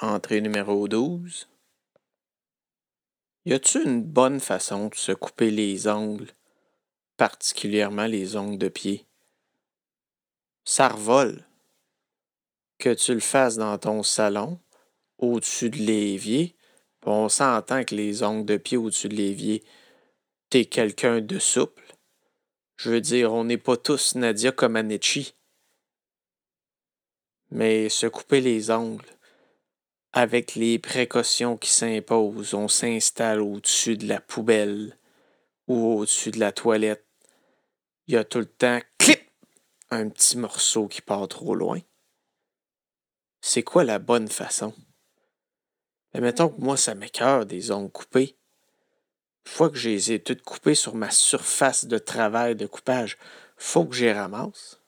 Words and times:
Entrée 0.00 0.40
numéro 0.40 0.88
12. 0.88 1.46
Y 3.44 3.52
a-tu 3.52 3.82
une 3.82 4.02
bonne 4.02 4.40
façon 4.40 4.88
de 4.88 4.94
se 4.94 5.12
couper 5.12 5.50
les 5.50 5.88
ongles, 5.88 6.30
particulièrement 7.18 8.06
les 8.06 8.36
ongles 8.36 8.56
de 8.56 8.68
pied? 8.68 9.06
Ça 10.64 10.88
revole. 10.88 11.44
Que 12.78 12.94
tu 12.94 13.12
le 13.12 13.20
fasses 13.20 13.56
dans 13.56 13.76
ton 13.76 14.02
salon, 14.02 14.58
au-dessus 15.18 15.68
de 15.68 15.78
l'évier, 15.78 16.56
on 17.04 17.28
s'entend 17.28 17.84
que 17.84 17.94
les 17.94 18.22
ongles 18.22 18.46
de 18.46 18.56
pied 18.56 18.78
au-dessus 18.78 19.08
de 19.08 19.16
l'évier, 19.16 19.62
t'es 20.48 20.64
quelqu'un 20.64 21.20
de 21.20 21.38
souple. 21.38 21.94
Je 22.76 22.90
veux 22.90 23.02
dire, 23.02 23.34
on 23.34 23.44
n'est 23.44 23.58
pas 23.58 23.76
tous 23.76 24.14
Nadia 24.14 24.50
Comaneci 24.50 25.34
mais 27.52 27.90
se 27.90 28.06
couper 28.06 28.40
les 28.40 28.70
ongles 28.70 29.11
avec 30.12 30.54
les 30.54 30.78
précautions 30.78 31.56
qui 31.56 31.70
s'imposent. 31.70 32.54
On 32.54 32.68
s'installe 32.68 33.40
au-dessus 33.40 33.96
de 33.96 34.06
la 34.06 34.20
poubelle 34.20 34.96
ou 35.68 35.98
au-dessus 35.98 36.30
de 36.30 36.40
la 36.40 36.52
toilette. 36.52 37.06
Il 38.06 38.14
y 38.14 38.16
a 38.16 38.24
tout 38.24 38.40
le 38.40 38.46
temps, 38.46 38.80
clip, 38.98 39.30
un 39.90 40.08
petit 40.08 40.36
morceau 40.36 40.88
qui 40.88 41.00
part 41.00 41.28
trop 41.28 41.54
loin. 41.54 41.80
C'est 43.40 43.62
quoi 43.62 43.84
la 43.84 43.98
bonne 43.98 44.28
façon? 44.28 44.74
Mais 46.14 46.20
ben, 46.20 46.26
mettons 46.26 46.48
que 46.48 46.60
moi, 46.60 46.76
ça 46.76 46.94
m'écœure 46.94 47.46
des 47.46 47.70
ongles 47.70 47.90
coupés. 47.90 48.36
Une 49.46 49.52
fois 49.52 49.70
que 49.70 49.76
j'ai 49.76 49.90
les 49.90 50.12
ai 50.12 50.22
toutes 50.22 50.42
coupées 50.42 50.74
sur 50.74 50.94
ma 50.94 51.10
surface 51.10 51.86
de 51.86 51.98
travail 51.98 52.54
de 52.54 52.66
coupage, 52.66 53.16
faut 53.56 53.84
que 53.84 53.96
j'y 53.96 54.10
ramasse. 54.10 54.81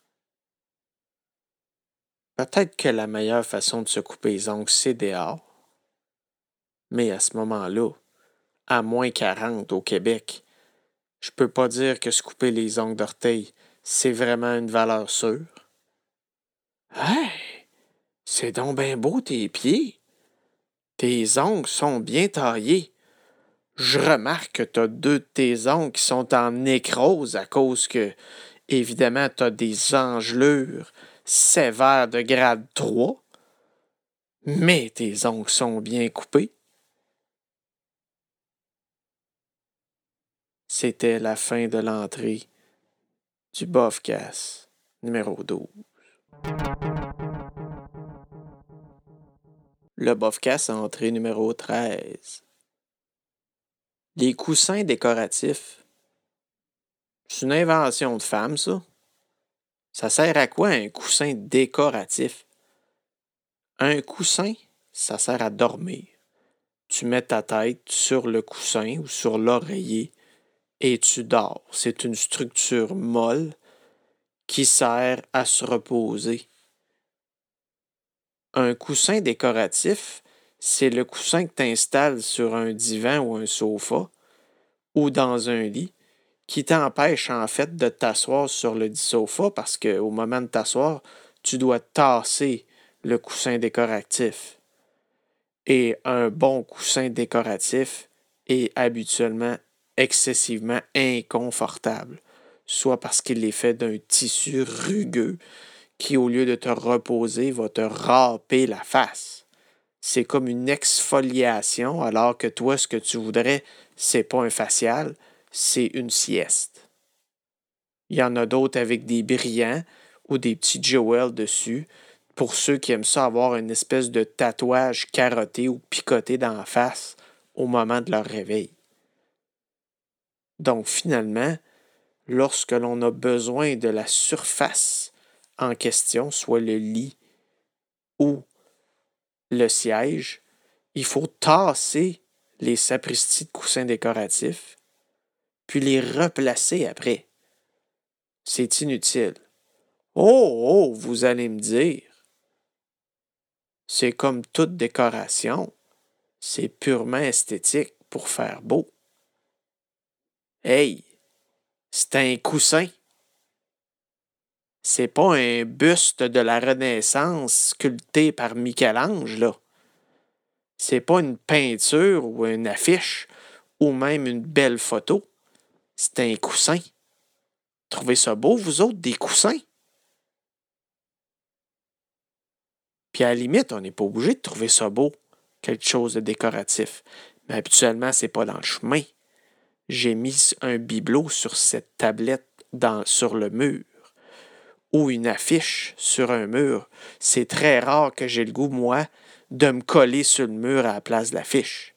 Peut-être 2.37 2.77
que 2.77 2.89
la 2.89 3.07
meilleure 3.07 3.47
façon 3.47 3.83
de 3.83 3.89
se 3.89 4.01
couper 4.01 4.31
les 4.31 4.49
ongles, 4.49 4.71
c'est 4.71 4.95
dehors. 4.95 5.45
Mais 6.91 7.11
à 7.11 7.21
ce 7.21 7.37
moment-là, 7.37 7.91
à 8.67 8.83
moins 8.83 9.11
40 9.11 9.73
au 9.73 9.81
Québec, 9.81 10.45
je 11.21 11.31
peux 11.31 11.49
pas 11.49 11.69
dire 11.69 12.01
que 12.01 12.11
se 12.11 12.23
couper 12.23 12.51
les 12.51 12.79
ongles 12.79 12.97
d'orteil, 12.97 13.53
c'est 13.83 14.13
vraiment 14.13 14.55
une 14.55 14.71
valeur 14.71 15.11
sûre. 15.11 15.47
Hey! 16.95 17.31
C'est 18.25 18.53
donc 18.53 18.79
bien 18.79 18.97
beau 18.97 19.21
tes 19.21 19.49
pieds. 19.49 20.01
Tes 20.97 21.39
ongles 21.39 21.69
sont 21.69 22.01
bien 22.01 22.29
taillés. 22.29 22.93
Je 23.77 23.99
remarque 23.99 24.53
que 24.53 24.63
tu 24.63 24.81
as 24.81 24.89
deux 24.89 25.19
de 25.21 25.29
tes 25.35 25.69
ongles 25.69 25.93
qui 25.93 26.03
sont 26.03 26.33
en 26.35 26.51
nécrose 26.51 27.37
à 27.37 27.47
cause 27.47 27.87
que, 27.89 28.13
évidemment, 28.69 29.29
tu 29.29 29.43
as 29.43 29.51
des 29.51 29.95
engelures 29.95 30.93
sévère 31.25 32.09
de 32.09 32.21
grade 32.21 32.67
3, 32.75 33.23
mais 34.47 34.91
tes 34.91 35.27
ongles 35.27 35.49
sont 35.49 35.81
bien 35.81 36.09
coupés. 36.09 36.53
C'était 40.69 41.19
la 41.19 41.37
fin 41.37 41.69
de 41.69 41.79
l'entrée 41.79 42.49
du 43.53 43.67
Bofcast 43.67 44.69
numéro 45.03 45.43
12. 45.45 45.67
Le 49.97 50.15
Bofcast 50.15 50.71
entrée 50.71 51.13
numéro 51.13 51.53
13. 51.53 52.43
Les 54.17 54.35
coussins 54.35 54.83
décoratifs. 54.83 55.85
C'est 57.29 57.47
une 57.47 57.53
invention 57.53 58.17
de 58.17 58.23
femme, 58.23 58.57
ça. 58.57 58.83
Ça 59.95 60.11
sert 60.11 60.37
à 60.37 60.49
quoi 60.49 60.71
un 60.71 60.89
coussin 60.89 61.35
décoratif? 61.37 62.49
Un 63.79 64.03
coussin, 64.03 64.53
ça 64.93 65.19
sert 65.19 65.41
à 65.41 65.51
dormir. 65.51 66.03
Tu 66.89 67.07
mets 67.07 67.23
ta 67.23 67.45
tête 67.45 67.89
sur 67.89 68.27
le 68.27 68.43
coussin 68.43 68.99
ou 68.99 69.07
sur 69.07 69.39
l'oreiller 69.39 70.11
et 70.81 70.99
tu 70.99 71.23
dors. 71.23 71.63
C'est 71.71 72.03
une 72.03 72.17
structure 72.17 72.97
molle 72.97 73.55
qui 74.49 74.65
sert 74.65 75.23
à 75.33 75.45
se 75.45 75.65
reposer. 75.65 76.49
Un 78.53 78.75
coussin 78.75 79.21
décoratif, 79.21 80.25
c'est 80.59 80.91
le 80.91 81.05
coussin 81.05 81.47
que 81.47 81.55
tu 81.55 81.63
installes 81.63 82.21
sur 82.21 82.57
un 82.57 82.73
divan 82.73 83.19
ou 83.19 83.37
un 83.37 83.47
sofa 83.47 84.11
ou 84.97 85.11
dans 85.11 85.49
un 85.51 85.63
lit 85.63 85.93
qui 86.47 86.65
t'empêche 86.65 87.31
en 87.31 87.47
fait 87.47 87.77
de 87.77 87.89
t'asseoir 87.89 88.49
sur 88.49 88.75
le 88.75 88.95
sofa 88.95 89.51
parce 89.51 89.77
qu'au 89.77 90.11
moment 90.11 90.43
de 90.43 90.47
t'asseoir, 90.47 91.03
tu 91.43 91.59
dois 91.59 91.81
tasser 91.81 92.67
le 93.03 93.19
coussin 93.19 93.59
décoratif. 93.59 94.59
Et 95.67 95.97
un 96.05 96.29
bon 96.29 96.63
coussin 96.63 97.09
décoratif 97.09 98.09
est 98.47 98.73
habituellement 98.77 99.57
excessivement 99.97 100.81
inconfortable, 100.95 102.21
soit 102.67 103.01
parce 103.01 103.23
qu'il 103.23 103.45
est 103.45 103.53
fait 103.53 103.75
d'un 103.75 103.97
tissu 104.09 104.63
rugueux 104.63 105.39
qui, 105.99 106.17
au 106.17 106.29
lieu 106.29 106.45
de 106.45 106.55
te 106.55 106.69
reposer, 106.69 107.51
va 107.51 107.69
te 107.69 107.81
râper 107.81 108.67
la 108.67 108.83
face. 108.83 109.47
C'est 110.01 110.25
comme 110.25 110.49
une 110.49 110.69
exfoliation, 110.69 112.03
alors 112.03 112.37
que 112.37 112.47
toi, 112.47 112.77
ce 112.77 112.89
que 112.89 112.97
tu 112.97 113.17
voudrais, 113.17 113.65
c'est 113.97 114.25
pas 114.25 114.43
un 114.43 114.51
facial, 114.51 115.15
c'est 115.55 115.87
une 115.95 116.11
sieste. 116.11 116.91
Il 118.11 118.19
y 118.19 118.23
en 118.25 118.35
a 118.35 118.45
d'autres 118.45 118.79
avec 118.79 119.07
des 119.07 119.23
brillants 119.23 119.85
ou 120.29 120.37
des 120.37 120.57
petits 120.57 120.83
jewels 120.83 121.33
dessus 121.33 121.87
pour 122.35 122.57
ceux 122.57 122.77
qui 122.77 122.91
aiment 122.91 123.05
ça 123.05 123.27
avoir 123.27 123.55
une 123.55 123.71
espèce 123.71 124.11
de 124.11 124.25
tatouage 124.25 125.07
carotté 125.13 125.69
ou 125.69 125.79
picoté 125.91 126.39
dans 126.39 126.55
la 126.55 126.67
face 126.67 127.15
au 127.55 127.69
moment 127.69 128.01
de 128.01 128.11
leur 128.11 128.25
réveil. 128.25 128.73
Donc 130.59 130.89
finalement, 130.89 131.57
lorsque 132.27 132.73
l'on 132.73 133.01
a 133.03 133.13
besoin 133.13 133.77
de 133.77 133.89
la 133.89 134.09
surface 134.09 135.13
en 135.57 135.77
question, 135.77 136.33
soit 136.33 136.59
le 136.59 136.79
lit 136.79 137.17
ou 138.19 138.43
le 139.53 139.69
siège, 139.69 140.43
il 140.97 141.05
faut 141.05 141.29
tasser 141.29 142.23
les 142.59 142.75
sapristis 142.75 143.45
de 143.45 143.51
coussins 143.51 143.85
décoratifs 143.85 144.77
puis 145.67 145.81
les 145.81 146.01
replacer 146.01 146.87
après. 146.87 147.27
C'est 148.45 148.81
inutile. 148.81 149.35
Oh, 150.15 150.65
oh, 150.69 150.95
vous 150.95 151.25
allez 151.25 151.49
me 151.49 151.59
dire. 151.59 152.03
C'est 153.87 154.13
comme 154.13 154.45
toute 154.47 154.77
décoration. 154.77 155.73
C'est 156.41 156.69
purement 156.69 157.19
esthétique 157.19 157.95
pour 158.11 158.29
faire 158.29 158.61
beau. 158.63 158.89
Hey, 160.63 161.05
c'est 161.91 162.17
un 162.17 162.37
coussin. 162.37 162.87
C'est 164.83 165.09
pas 165.09 165.37
un 165.37 165.65
buste 165.65 166.23
de 166.23 166.41
la 166.41 166.61
Renaissance 166.61 167.69
sculpté 167.71 168.33
par 168.33 168.55
Michel-Ange, 168.55 169.39
là. 169.39 169.57
C'est 170.77 171.01
pas 171.01 171.21
une 171.21 171.39
peinture 171.39 172.27
ou 172.27 172.45
une 172.47 172.67
affiche 172.67 173.27
ou 173.81 173.93
même 173.93 174.27
une 174.27 174.43
belle 174.43 174.79
photo. 174.79 175.25
C'est 175.97 176.21
un 176.21 176.35
coussin. 176.37 176.79
Trouvez 177.89 178.17
ça 178.17 178.35
beau, 178.35 178.57
vous 178.57 178.81
autres, 178.81 178.99
des 178.99 179.15
coussins? 179.15 179.59
Puis 183.13 183.23
à 183.23 183.29
la 183.29 183.35
limite, 183.37 183.73
on 183.73 183.81
n'est 183.81 183.93
pas 183.93 184.05
obligé 184.05 184.35
de 184.35 184.41
trouver 184.41 184.69
ça 184.69 184.91
beau, 184.91 185.13
quelque 185.63 185.87
chose 185.87 186.15
de 186.15 186.21
décoratif. 186.21 187.05
Mais 187.49 187.55
habituellement, 187.55 188.13
c'est 188.13 188.29
pas 188.29 188.45
dans 188.45 188.57
le 188.57 188.63
chemin. 188.63 189.03
J'ai 189.89 190.15
mis 190.15 190.51
un 190.63 190.79
bibelot 190.79 191.29
sur 191.29 191.57
cette 191.57 191.97
tablette 191.97 192.49
dans, 192.73 193.05
sur 193.05 193.35
le 193.35 193.51
mur 193.51 193.85
ou 194.93 195.11
une 195.11 195.27
affiche 195.27 195.95
sur 195.97 196.31
un 196.31 196.47
mur. 196.47 196.89
C'est 197.19 197.47
très 197.47 197.81
rare 197.81 198.15
que 198.15 198.29
j'ai 198.29 198.45
le 198.45 198.53
goût, 198.53 198.69
moi, 198.69 199.07
de 199.51 199.71
me 199.71 199.83
coller 199.83 200.23
sur 200.23 200.47
le 200.47 200.53
mur 200.53 200.81
à 200.87 200.95
la 200.95 201.01
place 201.01 201.31
de 201.31 201.35
l'affiche. 201.35 201.95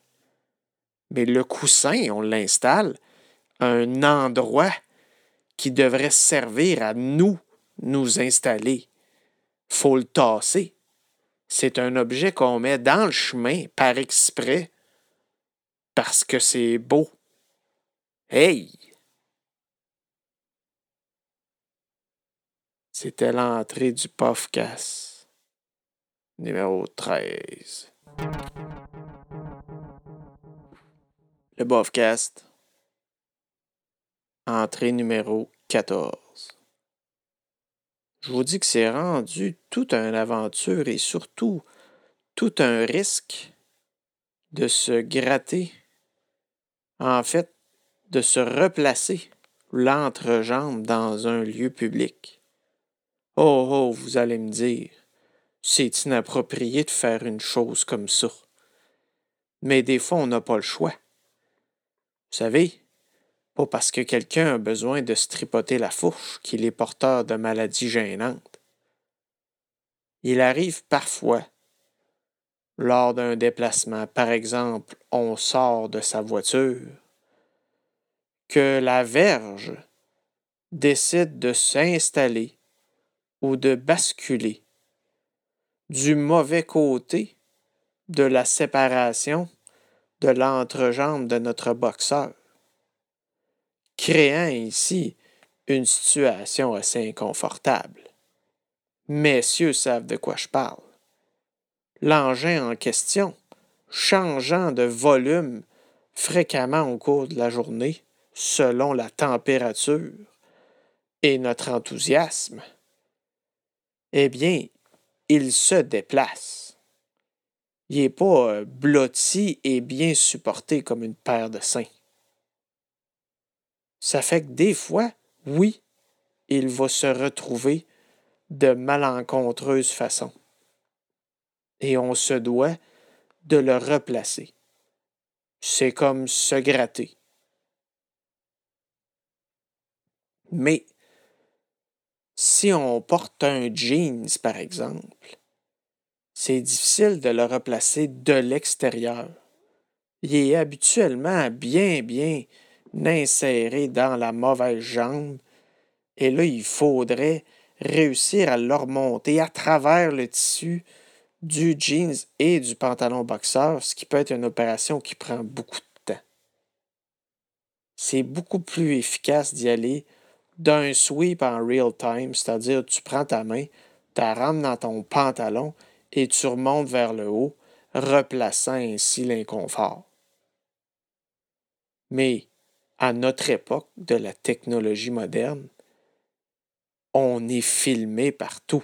Mais 1.11 1.25
le 1.25 1.43
coussin, 1.43 2.09
on 2.11 2.21
l'installe, 2.21 2.97
un 3.59 4.03
endroit 4.03 4.73
qui 5.57 5.71
devrait 5.71 6.11
servir 6.11 6.83
à 6.83 6.93
nous 6.93 7.39
nous 7.81 8.19
installer. 8.19 8.87
Faut 9.69 9.97
le 9.97 10.03
tasser. 10.03 10.75
C'est 11.47 11.79
un 11.79 11.95
objet 11.95 12.31
qu'on 12.31 12.59
met 12.59 12.77
dans 12.77 13.05
le 13.05 13.11
chemin 13.11 13.65
par 13.75 13.97
exprès 13.97 14.71
parce 15.95 16.23
que 16.23 16.39
c'est 16.39 16.77
beau. 16.77 17.09
Hey! 18.29 18.71
C'était 22.91 23.31
l'entrée 23.31 23.91
du 23.91 24.09
POFCAS, 24.09 25.27
numéro 26.39 26.87
13. 26.87 27.93
Le 31.57 31.65
POFCAST 31.65 32.46
Entrée 34.49 34.93
numéro 34.93 35.51
14. 35.67 36.57
Je 38.21 38.31
vous 38.31 38.45
dis 38.45 38.61
que 38.61 38.65
c'est 38.65 38.89
rendu 38.89 39.57
toute 39.69 39.93
une 39.93 40.15
aventure 40.15 40.87
et 40.87 40.97
surtout 40.97 41.63
tout 42.33 42.55
un 42.59 42.85
risque 42.85 43.51
de 44.53 44.69
se 44.69 45.01
gratter, 45.01 45.73
en 47.01 47.23
fait, 47.23 47.53
de 48.09 48.21
se 48.21 48.39
replacer 48.39 49.29
l'entrejambe 49.73 50.87
dans 50.87 51.27
un 51.27 51.43
lieu 51.43 51.69
public. 51.69 52.41
Oh, 53.35 53.67
oh, 53.69 53.91
vous 53.91 54.15
allez 54.15 54.37
me 54.37 54.49
dire, 54.49 54.91
c'est 55.61 56.05
inapproprié 56.05 56.85
de 56.85 56.89
faire 56.89 57.23
une 57.23 57.41
chose 57.41 57.83
comme 57.83 58.07
ça. 58.07 58.31
Mais 59.61 59.83
des 59.83 59.99
fois, 59.99 60.19
on 60.19 60.27
n'a 60.27 60.39
pas 60.39 60.55
le 60.55 60.61
choix. 60.61 60.91
Vous 62.31 62.37
savez, 62.37 62.86
pas 63.57 63.65
parce 63.65 63.91
que 63.91 64.01
quelqu'un 64.01 64.55
a 64.55 64.57
besoin 64.59 65.01
de 65.01 65.15
se 65.15 65.27
tripoter 65.27 65.79
la 65.79 65.89
fourche 65.89 66.39
qu'il 66.43 66.63
est 66.63 66.71
porteur 66.71 67.25
de 67.25 67.35
maladies 67.35 67.89
gênantes. 67.89 68.59
Il 70.21 70.41
arrive 70.41 70.83
parfois, 70.85 71.43
lors 72.77 73.15
d'un 73.15 73.35
déplacement, 73.35 74.05
par 74.05 74.29
exemple, 74.29 74.95
on 75.11 75.35
sort 75.35 75.89
de 75.89 76.01
sa 76.01 76.21
voiture, 76.21 76.87
que 78.47 78.79
la 78.79 79.03
verge 79.03 79.73
décide 80.71 81.39
de 81.39 81.53
s'installer 81.53 82.57
ou 83.41 83.55
de 83.55 83.73
basculer 83.75 84.63
du 85.89 86.15
mauvais 86.15 86.63
côté 86.63 87.37
de 88.09 88.23
la 88.23 88.45
séparation 88.45 89.49
de 90.21 90.29
l'entrejambe 90.29 91.27
de 91.27 91.39
notre 91.39 91.73
boxeur, 91.73 92.33
créant 93.97 94.49
ici 94.49 95.15
une 95.67 95.85
situation 95.85 96.73
assez 96.73 97.09
inconfortable. 97.09 98.01
Messieurs 99.07 99.73
savent 99.73 100.05
de 100.05 100.15
quoi 100.15 100.35
je 100.37 100.47
parle. 100.47 100.81
L'engin 102.01 102.71
en 102.71 102.75
question, 102.75 103.35
changeant 103.89 104.71
de 104.71 104.83
volume 104.83 105.63
fréquemment 106.13 106.91
au 106.91 106.97
cours 106.97 107.27
de 107.27 107.35
la 107.35 107.49
journée, 107.49 108.03
selon 108.33 108.93
la 108.93 109.09
température 109.09 110.11
et 111.23 111.37
notre 111.39 111.71
enthousiasme, 111.71 112.61
eh 114.13 114.29
bien, 114.29 114.65
il 115.29 115.51
se 115.51 115.75
déplace. 115.75 116.77
Il 117.89 118.01
n'est 118.01 118.09
pas 118.09 118.51
euh, 118.51 118.65
blotti 118.65 119.59
et 119.63 119.81
bien 119.81 120.13
supporté 120.13 120.83
comme 120.83 121.03
une 121.03 121.15
paire 121.15 121.49
de 121.49 121.59
seins. 121.59 121.85
Ça 123.99 124.21
fait 124.21 124.41
que 124.41 124.51
des 124.51 124.73
fois, 124.73 125.11
oui, 125.45 125.81
il 126.49 126.67
va 126.67 126.87
se 126.87 127.07
retrouver 127.07 127.85
de 128.49 128.73
malencontreuse 128.73 129.91
façon. 129.91 130.31
Et 131.79 131.97
on 131.97 132.15
se 132.15 132.33
doit 132.33 132.77
de 133.45 133.57
le 133.57 133.77
replacer. 133.77 134.53
C'est 135.59 135.91
comme 135.91 136.27
se 136.27 136.55
gratter. 136.55 137.17
Mais 140.51 140.85
si 142.35 142.71
on 142.71 143.01
porte 143.01 143.43
un 143.43 143.73
jeans, 143.73 144.27
par 144.41 144.57
exemple, 144.57 145.39
c'est 146.33 146.61
difficile 146.61 147.19
de 147.19 147.29
le 147.29 147.45
replacer 147.45 148.07
de 148.07 148.33
l'extérieur. 148.33 149.29
Il 150.21 150.35
est 150.35 150.55
habituellement 150.55 151.49
bien, 151.49 152.01
bien 152.03 152.43
inséré 153.05 153.87
dans 153.87 154.15
la 154.15 154.31
mauvaise 154.31 154.79
jambe, 154.79 155.37
et 156.17 156.31
là, 156.31 156.43
il 156.43 156.63
faudrait 156.63 157.43
réussir 157.79 158.51
à 158.51 158.57
le 158.57 158.73
remonter 158.73 159.39
à 159.39 159.47
travers 159.47 160.11
le 160.11 160.27
tissu 160.27 160.83
du 161.41 161.75
jeans 161.77 162.15
et 162.39 162.59
du 162.59 162.75
pantalon 162.75 163.23
boxeur, 163.23 163.83
ce 163.83 163.93
qui 163.93 164.05
peut 164.05 164.17
être 164.17 164.31
une 164.31 164.45
opération 164.45 164.99
qui 164.99 165.15
prend 165.15 165.43
beaucoup 165.43 165.77
de 165.77 166.13
temps. 166.13 166.21
C'est 167.95 168.23
beaucoup 168.23 168.59
plus 168.59 168.97
efficace 168.97 169.53
d'y 169.53 169.69
aller 169.69 170.05
d'un 170.57 170.93
sweep 170.93 171.43
en 171.43 171.63
real 171.65 171.95
time, 171.95 172.33
c'est-à-dire 172.33 172.83
tu 172.83 173.01
prends 173.03 173.25
ta 173.25 173.43
main, 173.43 173.65
tu 174.15 174.21
la 174.21 174.53
dans 174.53 174.77
ton 174.77 175.03
pantalon 175.03 175.75
et 176.11 176.27
tu 176.27 176.47
remontes 176.47 176.87
vers 176.87 177.13
le 177.13 177.27
haut, 177.27 177.55
replaçant 177.93 178.73
ainsi 178.73 179.23
l'inconfort. 179.23 180.03
Mais 182.09 182.47
à 182.97 183.13
notre 183.13 183.49
époque 183.49 183.89
de 183.97 184.15
la 184.15 184.33
technologie 184.33 185.11
moderne, 185.11 185.67
on 187.13 187.47
est 187.47 187.61
filmé 187.61 188.31
partout. 188.31 188.83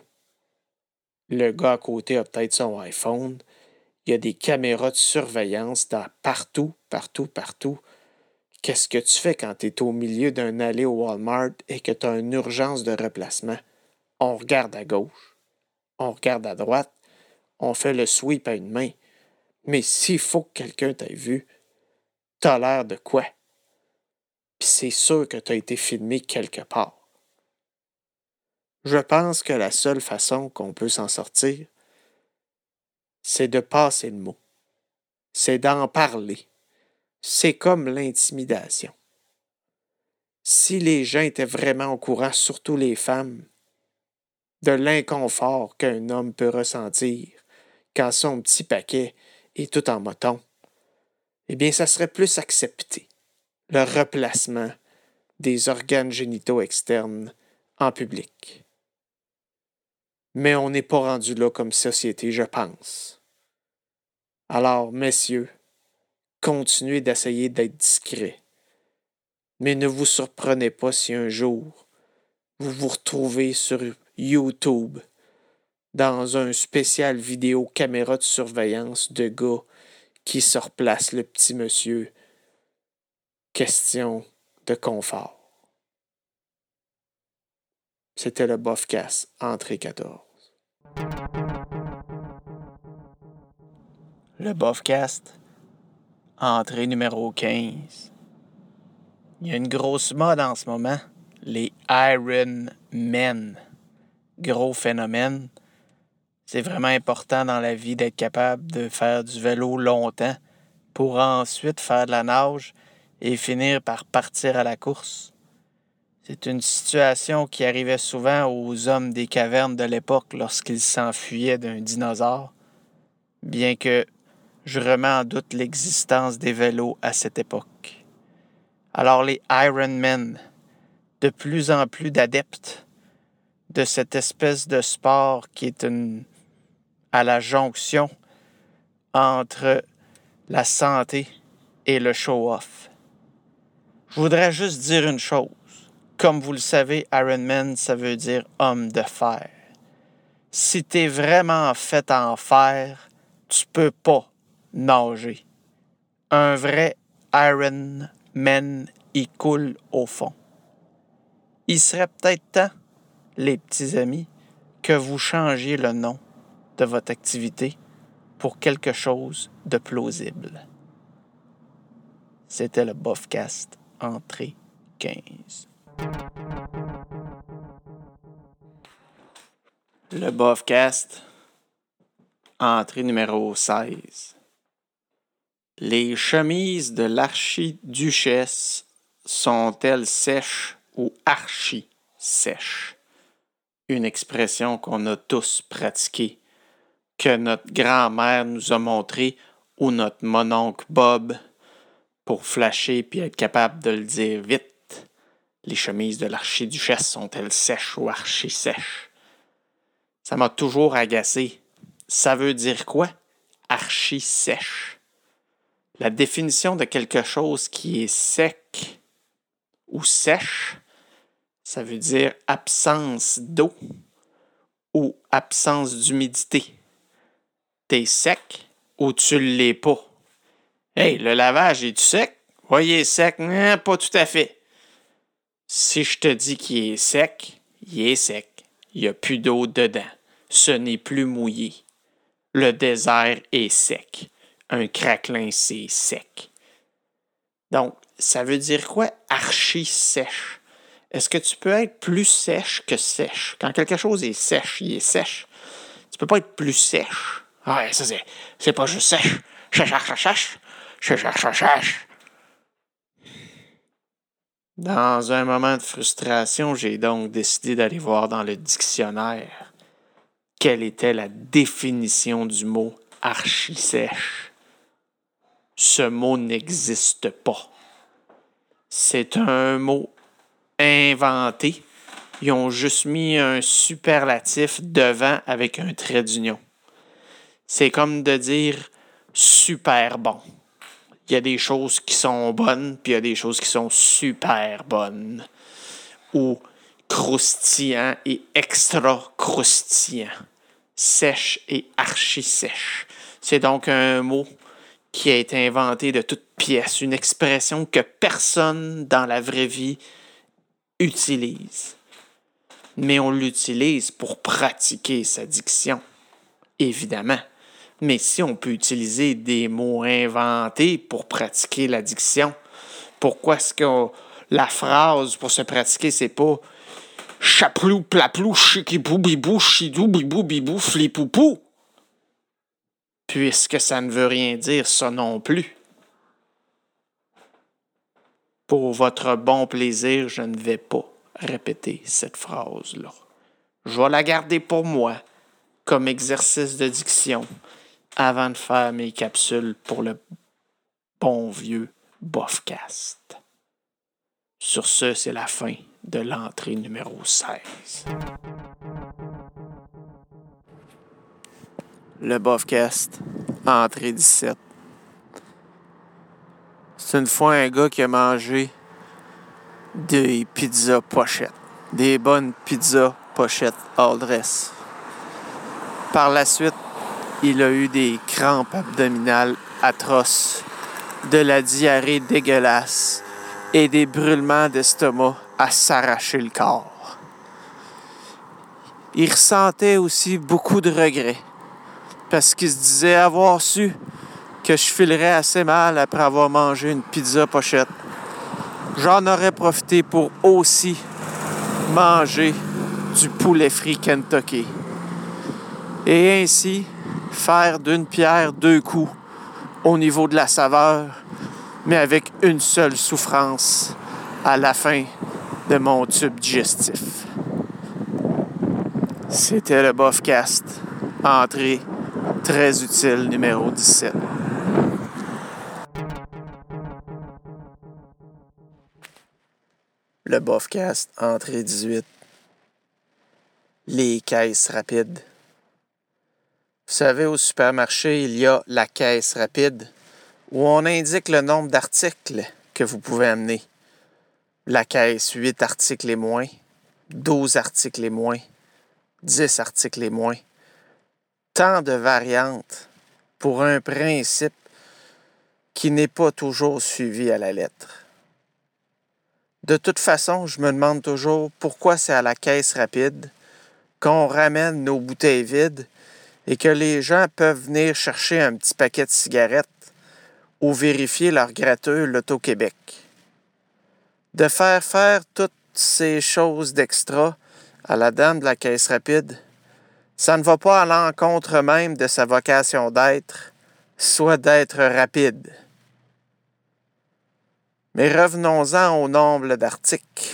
Le 1.30 1.52
gars 1.52 1.74
à 1.74 1.78
côté 1.78 2.18
a 2.18 2.24
peut-être 2.24 2.54
son 2.54 2.80
iPhone. 2.80 3.40
Il 4.06 4.12
y 4.12 4.14
a 4.14 4.20
des 4.20 4.34
caméras 4.34 4.92
de 4.92 4.96
surveillance 4.96 5.90
dans 5.90 6.06
partout, 6.22 6.74
partout, 6.90 7.28
partout. 7.28 7.80
Qu'est-ce 8.62 8.88
que 8.88 8.98
tu 8.98 9.20
fais 9.20 9.36
quand 9.36 9.56
tu 9.56 9.68
es 9.68 9.82
au 9.82 9.92
milieu 9.92 10.32
d'un 10.32 10.60
allée 10.60 10.86
au 10.86 11.06
Walmart 11.06 11.54
et 11.68 11.80
que 11.80 11.92
tu 11.92 12.06
as 12.06 12.18
une 12.18 12.34
urgence 12.34 12.84
de 12.84 12.92
replacement? 12.92 13.58
On 14.20 14.38
regarde 14.38 14.76
à 14.76 14.86
gauche, 14.86 15.38
on 15.98 16.12
regarde 16.12 16.46
à 16.46 16.56
droite, 16.56 16.94
on 17.60 17.74
fait 17.74 17.94
le 17.94 18.06
sweep 18.06 18.48
à 18.48 18.56
une 18.56 18.70
main. 18.70 18.90
Mais 19.66 19.82
s'il 19.82 20.20
faut 20.20 20.44
que 20.44 20.54
quelqu'un 20.54 20.94
t'ait 20.94 21.14
vu, 21.14 21.48
t'as 22.40 22.60
l'air 22.60 22.86
de 22.86 22.96
quoi? 22.96 23.26
C'est 24.64 24.92
sûr 24.92 25.28
que 25.28 25.38
tu 25.38 25.52
as 25.52 25.56
été 25.56 25.76
filmé 25.76 26.22
quelque 26.22 26.62
part. 26.62 26.98
Je 28.86 28.98
pense 28.98 29.44
que 29.44 29.54
la 29.54 29.72
seule 29.72 30.02
façon 30.02 30.50
qu'on 30.50 30.74
peut 30.74 30.90
s'en 30.90 31.08
sortir, 31.08 31.68
c'est 33.22 33.48
de 33.48 33.60
passer 33.60 34.10
le 34.10 34.18
mot. 34.18 34.38
C'est 35.32 35.60
d'en 35.60 35.88
parler 35.88 36.48
c'est 37.24 37.54
comme 37.54 37.88
l'intimidation. 37.88 38.92
Si 40.44 40.80
les 40.80 41.06
gens 41.06 41.22
étaient 41.22 41.46
vraiment 41.46 41.94
au 41.94 41.98
courant, 41.98 42.34
surtout 42.34 42.76
les 42.76 42.96
femmes, 42.96 43.46
de 44.62 44.74
l'inconfort 44.74 45.78
qu'un 45.78 46.10
homme 46.10 46.34
peut 46.34 46.50
ressentir 46.50 47.30
quand 47.96 48.12
son 48.12 48.42
petit 48.42 48.64
paquet 48.64 49.16
est 49.56 49.72
tout 49.72 49.90
en 49.90 50.02
moton, 50.02 50.42
eh 51.48 51.56
bien, 51.56 51.72
ça 51.72 51.88
serait 51.88 52.08
plus 52.08 52.38
accepté, 52.38 53.08
le 53.74 53.82
replacement 53.82 54.72
des 55.40 55.68
organes 55.68 56.12
génitaux 56.12 56.62
externes 56.62 57.34
en 57.80 57.92
public. 57.92 58.64
Mais 60.36 60.54
on 60.54 60.70
n'est 60.70 60.84
pas 60.84 61.00
rendu 61.00 61.34
là 61.34 61.50
comme 61.50 61.72
société, 61.72 62.32
je 62.32 62.44
pense. 62.44 63.20
Alors, 64.48 64.92
messieurs, 64.92 65.50
continuez 66.40 67.02
d'essayer 67.02 67.50
d'être 67.50 67.76
discret. 67.76 68.40
Mais 69.60 69.74
ne 69.74 69.88
vous 69.88 70.06
surprenez 70.06 70.70
pas 70.70 70.92
si 70.92 71.16
un 71.16 71.30
jour 71.30 71.88
vous 72.60 72.72
vous 72.72 72.90
retrouvez 72.90 73.54
sur 73.54 73.82
YouTube 74.20 75.00
dans 75.96 76.38
un 76.38 76.54
spécial 76.54 77.18
vidéo 77.18 77.66
caméra 77.74 78.18
de 78.18 78.24
surveillance 78.24 79.12
de 79.12 79.30
gars 79.30 79.64
qui 80.26 80.42
se 80.42 80.60
replace 80.60 81.12
le 81.12 81.24
petit 81.24 81.56
monsieur. 81.56 82.14
Question 83.54 84.26
de 84.66 84.74
confort. 84.74 85.38
C'était 88.16 88.48
le 88.48 88.58
Bofcast, 88.58 89.30
entrée 89.40 89.78
14. 89.78 90.20
Le 94.40 94.54
Bofcast 94.54 95.40
Entrée 96.40 96.88
numéro 96.88 97.32
15. 97.32 98.12
Il 99.42 99.48
y 99.48 99.52
a 99.52 99.56
une 99.56 99.68
grosse 99.68 100.16
mode 100.16 100.40
en 100.40 100.56
ce 100.56 100.68
moment, 100.68 100.98
les 101.44 101.72
Iron 101.92 102.72
Men. 102.92 103.60
Gros 104.40 104.74
phénomène. 104.74 105.50
C'est 106.48 106.64
vraiment 106.64 106.88
important 106.88 107.46
dans 107.46 107.60
la 107.60 107.76
vie 107.76 107.96
d'être 107.96 108.16
capable 108.16 108.72
de 108.72 108.90
faire 108.90 109.24
du 109.24 109.40
vélo 109.40 109.78
longtemps 109.78 110.36
pour 110.96 111.20
ensuite 111.20 111.80
faire 111.80 112.08
de 112.08 112.12
la 112.12 112.24
nage 112.24 112.74
et 113.24 113.38
finir 113.38 113.82
par 113.82 114.04
partir 114.04 114.58
à 114.58 114.66
la 114.66 114.76
course. 114.76 115.34
C'est 116.24 116.46
une 116.46 116.62
situation 116.62 117.48
qui 117.48 117.64
arrivait 117.64 117.98
souvent 117.98 118.46
aux 118.46 118.90
hommes 118.90 119.14
des 119.14 119.28
cavernes 119.28 119.78
de 119.78 119.86
l'époque 119.86 120.34
lorsqu'ils 120.34 120.82
s'enfuyaient 120.82 121.58
d'un 121.58 121.80
dinosaure, 121.80 122.54
bien 123.42 123.76
que 123.76 124.06
je 124.66 124.80
remets 124.80 125.08
en 125.08 125.24
doute 125.24 125.54
l'existence 125.54 126.38
des 126.38 126.52
vélos 126.52 126.98
à 127.02 127.14
cette 127.14 127.40
époque. 127.40 128.04
Alors 128.94 129.24
les 129.24 129.42
Ironmen, 129.50 130.38
de 131.22 131.30
plus 131.30 131.72
en 131.72 131.88
plus 131.88 132.12
d'adeptes 132.12 132.86
de 133.70 133.86
cette 133.86 134.16
espèce 134.16 134.68
de 134.68 134.82
sport 134.82 135.50
qui 135.50 135.68
est 135.68 135.84
une, 135.84 136.24
à 137.14 137.24
la 137.24 137.40
jonction 137.40 138.10
entre 139.14 139.82
la 140.50 140.66
santé 140.66 141.28
et 141.86 142.00
le 142.00 142.12
show-off. 142.12 142.90
Je 144.16 144.22
voudrais 144.22 144.52
juste 144.52 144.82
dire 144.82 145.10
une 145.10 145.18
chose. 145.18 145.50
Comme 146.18 146.40
vous 146.40 146.52
le 146.52 146.60
savez, 146.60 147.08
Ironman, 147.12 147.76
ça 147.76 147.96
veut 147.96 148.16
dire 148.16 148.46
homme 148.60 148.92
de 148.92 149.02
fer. 149.02 149.50
Si 150.52 150.84
tu 150.84 151.00
es 151.00 151.08
vraiment 151.08 151.74
fait 151.74 152.12
en 152.12 152.36
fer, 152.36 153.10
tu 153.50 153.66
peux 153.74 153.90
pas 153.90 154.30
nager. 154.72 155.44
Un 156.30 156.54
vrai 156.56 156.96
Iron 157.34 158.08
Man, 158.36 158.88
il 159.16 159.30
coule 159.30 159.78
au 159.92 160.06
fond. 160.06 160.34
Il 161.68 161.80
serait 161.80 162.06
peut-être 162.06 162.44
temps, 162.52 162.72
les 163.36 163.58
petits 163.58 163.98
amis, 163.98 164.28
que 164.84 164.94
vous 164.94 165.18
changiez 165.18 165.76
le 165.76 165.92
nom 165.92 166.20
de 166.78 166.86
votre 166.86 167.12
activité 167.12 167.80
pour 168.38 168.60
quelque 168.60 168.94
chose 168.94 169.50
de 169.66 169.80
plausible. 169.80 170.68
C'était 172.48 172.86
le 172.86 172.94
Bofcast 172.94 173.80
entrée 174.00 174.56
15. 175.00 175.68
Le 180.12 180.30
Bofcast 180.30 181.24
entrée 182.60 183.04
numéro 183.04 183.56
16. 183.56 184.36
Les 185.80 186.16
chemises 186.16 186.94
de 186.94 187.04
l'archiduchesse 187.04 188.86
sont-elles 189.26 190.06
sèches 190.06 190.78
ou 190.96 191.14
archi-sèches? 191.26 192.96
Une 193.90 194.06
expression 194.06 194.78
qu'on 194.78 195.06
a 195.08 195.18
tous 195.18 195.62
pratiquée, 195.62 196.40
que 197.18 197.36
notre 197.36 197.72
grand-mère 197.74 198.46
nous 198.46 198.72
a 198.72 198.80
montrée 198.80 199.38
ou 199.78 199.92
notre 199.92 200.24
mononcle 200.24 200.86
Bob 200.90 201.36
pour 202.26 202.46
flasher 202.46 203.04
puis 203.04 203.20
être 203.20 203.36
capable 203.36 203.84
de 203.84 203.92
le 203.92 204.04
dire 204.04 204.42
vite. 204.42 205.10
Les 205.66 205.76
chemises 205.76 206.18
de 206.18 206.26
l'archiduchesse 206.26 207.08
sont-elles 207.08 207.54
sèches 207.54 207.98
ou 207.98 208.10
archi-sèches? 208.10 209.10
Ça 210.24 210.36
m'a 210.38 210.50
toujours 210.50 210.96
agacé. 210.96 211.62
Ça 212.08 212.36
veut 212.36 212.54
dire 212.54 212.86
quoi? 212.86 213.10
Archi-sèche? 213.70 215.00
La 216.00 216.10
définition 216.10 216.76
de 216.76 216.86
quelque 216.86 217.24
chose 217.24 217.70
qui 217.70 218.04
est 218.04 218.08
sec 218.08 219.00
ou 219.88 220.04
sèche, 220.04 220.78
ça 221.64 221.84
veut 221.84 221.98
dire 221.98 222.34
absence 222.48 223.40
d'eau 223.40 223.74
ou 224.94 225.16
absence 225.32 225.96
d'humidité. 225.96 226.76
T'es 227.88 228.06
sec 228.06 228.68
ou 228.98 229.14
tu 229.14 229.40
l'es 229.40 229.74
pas. 229.74 230.13
Hey, 230.96 231.18
le 231.18 231.34
lavage 231.34 231.84
est-tu 231.84 232.04
sec? 232.04 232.38
Oui, 232.70 232.86
il 232.86 232.92
est 232.94 233.04
sec. 233.04 233.40
Non, 233.40 233.78
pas 233.80 233.98
tout 233.98 234.16
à 234.16 234.28
fait. 234.28 234.60
Si 235.66 236.04
je 236.04 236.20
te 236.20 236.28
dis 236.28 236.56
qu'il 236.56 236.94
est 236.94 236.98
sec, 236.98 237.60
il 237.88 238.08
est 238.08 238.16
sec. 238.16 238.48
Il 238.94 239.02
n'y 239.02 239.08
a 239.08 239.14
plus 239.14 239.40
d'eau 239.40 239.66
dedans. 239.66 240.06
Ce 240.50 240.70
n'est 240.70 241.00
plus 241.00 241.26
mouillé. 241.26 241.74
Le 242.54 242.74
désert 242.74 243.40
est 243.52 243.70
sec. 243.70 244.30
Un 244.70 244.88
craquelin, 244.88 245.50
c'est 245.50 245.88
sec. 245.90 246.52
Donc, 247.72 247.96
ça 248.20 248.44
veut 248.44 248.60
dire 248.60 248.88
quoi 248.88 249.10
archi 249.30 249.86
sèche? 249.86 250.62
Est-ce 251.10 251.28
que 251.28 251.40
tu 251.40 251.56
peux 251.56 251.72
être 251.72 252.00
plus 252.00 252.26
sèche 252.26 252.84
que 252.86 252.98
sèche? 252.98 253.56
Quand 253.60 253.74
quelque 253.74 253.98
chose 253.98 254.24
est 254.24 254.34
sèche, 254.34 254.78
il 254.82 254.94
est 254.94 255.00
sèche. 255.00 255.48
Tu 256.12 256.20
peux 256.20 256.28
pas 256.28 256.38
être 256.38 256.56
plus 256.56 256.74
sèche. 256.74 257.44
Ouais, 257.66 257.92
ça 257.94 258.06
c'est, 258.06 258.24
c'est 258.60 258.74
pas 258.74 258.86
juste 258.86 259.08
sèche, 259.08 259.40
sèche. 259.72 260.60
Dans 264.78 265.32
un 265.34 265.44
moment 265.44 265.76
de 265.76 265.82
frustration, 265.82 266.76
j'ai 266.76 266.98
donc 266.98 267.30
décidé 267.30 267.76
d'aller 267.76 268.00
voir 268.00 268.30
dans 268.30 268.44
le 268.44 268.56
dictionnaire 268.56 269.74
quelle 270.60 270.82
était 270.82 271.14
la 271.14 271.28
définition 271.28 272.46
du 272.46 272.64
mot 272.64 272.96
archi-sèche. 273.22 274.54
Ce 275.76 276.04
mot 276.04 276.38
n'existe 276.38 277.30
pas. 277.32 277.70
C'est 278.90 279.36
un 279.36 279.80
mot 279.80 280.10
inventé. 280.80 281.84
Ils 282.42 282.54
ont 282.54 282.70
juste 282.70 283.04
mis 283.06 283.38
un 283.38 283.60
superlatif 283.62 284.80
devant 284.82 285.40
avec 285.48 285.80
un 285.80 285.94
trait 285.94 286.24
d'union. 286.24 286.60
C'est 287.68 287.92
comme 287.92 288.24
de 288.24 288.38
dire 288.38 288.90
super 289.34 290.18
bon 290.18 290.40
il 291.30 291.34
y 291.34 291.36
a 291.36 291.42
des 291.42 291.58
choses 291.58 292.00
qui 292.00 292.16
sont 292.16 292.52
bonnes, 292.52 292.98
puis 293.02 293.14
il 293.14 293.16
y 293.16 293.18
a 293.18 293.22
des 293.22 293.36
choses 293.36 293.60
qui 293.60 293.68
sont 293.68 293.90
super 293.90 294.84
bonnes. 294.84 295.46
Ou 296.34 296.60
croustillant 297.08 298.16
et 298.26 298.42
extra 298.56 299.34
croustillant. 299.38 300.28
Sèche 300.96 301.60
et 301.70 301.86
archi-sèche. 301.98 303.08
C'est 303.42 303.60
donc 303.60 303.88
un 303.88 304.22
mot 304.22 304.48
qui 305.12 305.30
a 305.30 305.38
été 305.38 305.68
inventé 305.68 306.12
de 306.12 306.22
toutes 306.22 306.46
pièces, 306.58 307.02
une 307.02 307.14
expression 307.14 307.86
que 307.86 308.00
personne 308.00 309.06
dans 309.06 309.26
la 309.26 309.42
vraie 309.42 309.68
vie 309.68 309.98
utilise. 311.00 311.96
Mais 312.98 313.20
on 313.20 313.32
l'utilise 313.32 314.12
pour 314.12 314.42
pratiquer 314.42 315.24
sa 315.24 315.46
diction, 315.46 316.02
évidemment. 316.80 317.40
Mais 318.02 318.18
si 318.18 318.44
on 318.44 318.56
peut 318.56 318.72
utiliser 318.72 319.36
des 319.36 319.68
mots 319.68 320.04
inventés 320.04 320.98
pour 320.98 321.28
pratiquer 321.28 321.88
l'addiction, 321.88 322.54
pourquoi 323.20 323.56
est-ce 323.56 323.74
que 323.74 324.08
la 324.50 324.68
phrase 324.68 325.36
pour 325.36 325.52
se 325.52 325.62
pratiquer, 325.62 326.12
c'est 326.12 326.30
pas 326.30 326.58
chaplou, 327.40 328.02
plaplou, 328.02 328.54
chikibou, 328.54 329.18
bibou, 329.18 329.60
chidou, 329.60 330.08
bibou, 330.08 330.44
bibou, 330.44 330.80
flipoupou? 330.80 331.60
Puisque 333.28 333.80
ça 333.80 334.02
ne 334.02 334.12
veut 334.12 334.28
rien 334.28 334.58
dire, 334.58 334.86
ça 334.88 335.10
non 335.10 335.40
plus? 335.40 335.76
Pour 338.68 338.92
votre 338.94 339.36
bon 339.36 339.68
plaisir, 339.68 340.30
je 340.30 340.42
ne 340.42 340.58
vais 340.58 340.78
pas 340.78 341.06
répéter 341.36 342.02
cette 342.06 342.38
phrase-là. 342.38 343.14
Je 343.86 344.02
vais 344.02 344.10
la 344.10 344.24
garder 344.24 344.60
pour 344.60 344.86
moi 344.86 345.22
comme 345.86 346.08
exercice 346.08 346.78
de 346.78 346.88
diction 346.88 347.46
avant 348.16 348.50
de 348.50 348.58
faire 348.58 348.94
mes 348.94 349.12
capsules 349.12 349.76
pour 349.84 350.04
le 350.04 350.20
bon 351.20 351.50
vieux 351.50 351.90
Bofcast. 352.22 353.38
Sur 354.60 354.86
ce, 354.86 355.14
c'est 355.14 355.34
la 355.34 355.48
fin 355.48 355.76
de 356.04 356.20
l'entrée 356.20 356.76
numéro 356.76 357.24
16. 357.24 358.06
Le 362.22 362.38
Bofcast, 362.38 363.20
entrée 363.66 364.14
17. 364.14 364.58
C'est 366.98 367.20
une 367.20 367.28
fois 367.28 367.56
un 367.56 367.70
gars 367.70 367.90
qui 367.90 368.02
a 368.02 368.08
mangé 368.08 368.70
des 369.96 370.46
pizzas 370.54 371.02
pochettes. 371.02 371.52
Des 371.92 372.18
bonnes 372.18 372.54
pizzas 372.66 373.14
pochettes 373.36 373.76
all 373.98 374.18
dress. 374.18 374.72
Par 376.14 376.30
la 376.30 376.46
suite, 376.46 376.74
il 377.44 377.62
a 377.62 377.70
eu 377.70 377.90
des 377.90 378.20
crampes 378.26 378.74
abdominales 378.74 379.56
atroces, 379.82 380.64
de 381.30 381.40
la 381.40 381.62
diarrhée 381.62 382.22
dégueulasse 382.22 383.22
et 383.74 383.90
des 383.90 384.06
brûlements 384.06 384.70
d'estomac 384.70 385.36
à 385.58 385.70
s'arracher 385.70 386.38
le 386.38 386.50
corps. 386.50 387.18
Il 389.14 389.30
ressentait 389.30 389.98
aussi 389.98 390.38
beaucoup 390.38 390.80
de 390.80 390.90
regrets 390.90 391.38
parce 392.30 392.56
qu'il 392.56 392.72
se 392.72 392.78
disait 392.78 393.16
avoir 393.16 393.62
su 393.62 393.94
que 394.64 394.78
je 394.78 394.84
filerais 394.84 395.34
assez 395.34 395.66
mal 395.66 395.98
après 395.98 396.24
avoir 396.24 396.50
mangé 396.50 396.92
une 396.92 397.02
pizza 397.02 397.46
pochette. 397.46 397.90
J'en 398.98 399.28
aurais 399.28 399.52
profité 399.52 400.02
pour 400.02 400.32
aussi 400.42 400.96
manger 401.94 402.54
du 403.20 403.28
poulet 403.30 403.70
frit 403.70 403.98
Kentucky. 403.98 404.66
Et 406.06 406.42
ainsi, 406.42 406.86
faire 407.34 407.80
d'une 407.80 408.06
pierre 408.06 408.54
deux 408.54 408.82
coups 408.82 409.12
au 409.84 409.98
niveau 409.98 410.28
de 410.28 410.36
la 410.36 410.48
saveur, 410.48 411.08
mais 411.86 411.98
avec 411.98 412.32
une 412.42 412.60
seule 412.60 412.96
souffrance 412.96 413.96
à 414.46 414.56
la 414.58 414.74
fin 414.74 415.04
de 415.70 415.78
mon 415.78 416.06
tube 416.06 416.40
digestif. 416.40 417.26
C'était 419.30 419.82
le 419.82 419.94
Bofcast, 419.94 420.64
entrée 421.24 421.82
très 422.44 422.84
utile 422.84 423.30
numéro 423.30 423.72
17. 423.72 424.14
Le 430.26 430.40
Bofcast, 430.40 431.10
entrée 431.20 431.64
18. 431.64 432.06
Les 433.88 434.22
caisses 434.22 434.70
rapides. 434.70 435.20
Vous 436.94 436.98
savez, 436.98 437.26
au 437.26 437.38
supermarché, 437.38 438.24
il 438.24 438.38
y 438.38 438.46
a 438.46 438.64
la 438.68 438.86
caisse 438.86 439.34
rapide 439.34 439.90
où 440.52 440.68
on 440.68 440.86
indique 440.86 441.28
le 441.28 441.42
nombre 441.42 441.72
d'articles 441.72 442.44
que 442.76 442.84
vous 442.84 443.00
pouvez 443.00 443.26
amener. 443.26 443.64
La 444.68 444.86
caisse, 444.86 445.32
8 445.32 445.64
articles 445.64 446.08
et 446.12 446.16
moins, 446.16 446.46
12 447.10 447.56
articles 447.56 448.04
et 448.04 448.12
moins, 448.12 448.38
10 449.24 449.60
articles 449.60 450.04
et 450.04 450.12
moins. 450.12 450.36
Tant 451.56 451.82
de 451.82 451.94
variantes 451.94 452.88
pour 453.40 453.64
un 453.64 453.82
principe 453.82 454.54
qui 455.74 455.90
n'est 455.90 456.08
pas 456.08 456.32
toujours 456.32 456.80
suivi 456.80 457.32
à 457.32 457.40
la 457.40 457.54
lettre. 457.54 458.06
De 459.64 459.78
toute 459.78 459.98
façon, 459.98 460.46
je 460.46 460.62
me 460.62 460.72
demande 460.72 461.02
toujours 461.02 461.50
pourquoi 461.58 461.98
c'est 461.98 462.14
à 462.14 462.22
la 462.22 462.36
caisse 462.36 462.76
rapide 462.76 463.32
qu'on 464.00 464.28
ramène 464.28 464.84
nos 464.84 465.00
bouteilles 465.00 465.42
vides 465.42 465.88
et 466.48 466.58
que 466.58 466.68
les 466.68 467.02
gens 467.02 467.28
peuvent 467.36 467.66
venir 467.66 467.96
chercher 467.96 468.42
un 468.42 468.56
petit 468.56 468.74
paquet 468.74 469.06
de 469.06 469.12
cigarettes 469.12 469.68
ou 470.62 470.74
vérifier 470.74 471.32
leur 471.32 471.54
gratteux 471.54 472.06
l'Auto-Québec. 472.06 472.76
De 474.34 474.48
faire 474.48 474.84
faire 474.84 475.22
toutes 475.34 475.52
ces 475.74 476.22
choses 476.22 476.74
d'extra 476.74 477.38
à 477.84 477.96
la 477.96 478.12
dame 478.12 478.40
de 478.40 478.46
la 478.46 478.56
caisse 478.56 478.88
rapide, 478.88 479.38
ça 480.16 480.38
ne 480.38 480.44
va 480.44 480.58
pas 480.58 480.82
à 480.82 480.86
l'encontre 480.86 481.62
même 481.62 481.98
de 481.98 482.08
sa 482.08 482.26
vocation 482.26 482.92
d'être, 482.92 483.54
soit 483.98 484.38
d'être 484.38 484.78
rapide. 484.78 485.54
Mais 487.96 488.12
revenons-en 488.12 489.04
au 489.04 489.08
nombre 489.08 489.56
d'articles. 489.56 490.32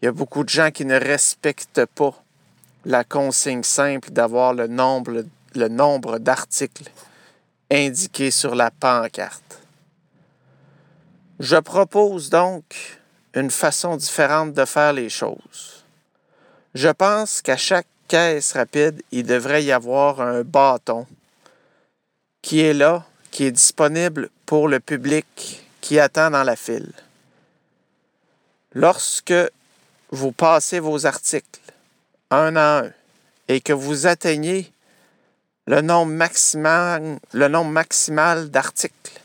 Il 0.00 0.06
y 0.06 0.08
a 0.08 0.12
beaucoup 0.12 0.42
de 0.42 0.48
gens 0.48 0.70
qui 0.70 0.84
ne 0.84 0.98
respectent 0.98 1.86
pas 1.86 2.14
la 2.86 3.02
consigne 3.02 3.64
simple 3.64 4.10
d'avoir 4.10 4.54
le 4.54 4.68
nombre, 4.68 5.24
le 5.56 5.68
nombre 5.68 6.18
d'articles 6.18 6.88
indiqués 7.68 8.30
sur 8.30 8.54
la 8.54 8.70
pancarte. 8.70 9.60
Je 11.40 11.56
propose 11.56 12.30
donc 12.30 12.64
une 13.34 13.50
façon 13.50 13.96
différente 13.96 14.54
de 14.54 14.64
faire 14.64 14.92
les 14.92 15.08
choses. 15.08 15.84
Je 16.74 16.88
pense 16.88 17.42
qu'à 17.42 17.56
chaque 17.56 17.88
caisse 18.06 18.52
rapide, 18.52 19.02
il 19.10 19.26
devrait 19.26 19.64
y 19.64 19.72
avoir 19.72 20.20
un 20.20 20.42
bâton 20.42 21.06
qui 22.40 22.60
est 22.60 22.72
là, 22.72 23.04
qui 23.32 23.44
est 23.44 23.50
disponible 23.50 24.30
pour 24.46 24.68
le 24.68 24.78
public 24.78 25.66
qui 25.80 25.98
attend 25.98 26.30
dans 26.30 26.44
la 26.44 26.54
file. 26.54 26.92
Lorsque 28.74 29.34
vous 30.10 30.30
passez 30.30 30.78
vos 30.78 31.04
articles 31.04 31.65
un 32.30 32.56
à 32.56 32.80
un 32.80 32.92
et 33.48 33.60
que 33.60 33.72
vous 33.72 34.06
atteignez 34.06 34.72
le 35.66 35.80
nombre 35.80 36.12
maximal, 36.12 37.18
le 37.32 37.48
nombre 37.48 37.70
maximal 37.70 38.50
d'articles, 38.50 39.20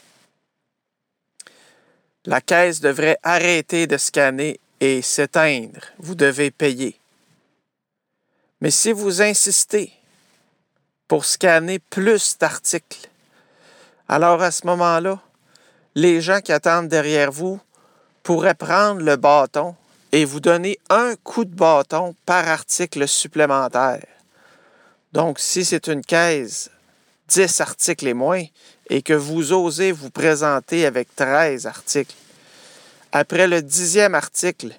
la 2.26 2.42
caisse 2.42 2.82
devrait 2.82 3.18
arrêter 3.24 3.88
de 3.88 3.98
scanner 3.98 4.60
et 4.80 5.02
s'éteindre. 5.02 5.82
Vous 5.98 6.16
devez 6.16 6.52
payer. 6.52 7.00
Mais 8.60 8.72
si 8.72 8.92
vous 8.92 9.22
insistez 9.22 9.92
pour 11.08 11.26
scanner 11.26 11.80
plus 11.80 12.38
d'articles, 12.38 13.10
alors 14.08 14.42
à 14.42 14.52
ce 14.52 14.68
moment-là, 14.68 15.20
les 15.96 16.22
gens 16.22 16.42
qui 16.42 16.52
attendent 16.52 16.88
derrière 16.88 17.32
vous 17.32 17.60
pourraient 18.24 18.54
prendre 18.54 19.02
le 19.02 19.16
bâton 19.16 19.76
et 20.12 20.26
vous 20.26 20.40
donner 20.40 20.78
un 20.90 21.16
coup 21.24 21.46
de 21.46 21.56
bâton 21.56 22.16
par 22.26 22.48
article 22.48 23.08
supplémentaire. 23.08 24.06
Donc, 25.14 25.40
si 25.40 25.66
c'est 25.66 25.88
une 25.88 26.02
caisse, 26.02 26.70
10 27.28 27.62
articles 27.62 28.08
et 28.08 28.14
moins, 28.14 28.44
et 28.90 29.02
que 29.02 29.14
vous 29.14 29.54
osez 29.54 29.92
vous 29.92 30.10
présenter 30.10 30.86
avec 30.86 31.16
13 31.16 31.66
articles, 31.66 32.16
après 33.12 33.48
le 33.48 33.62
dixième 33.62 34.16
article, 34.16 34.74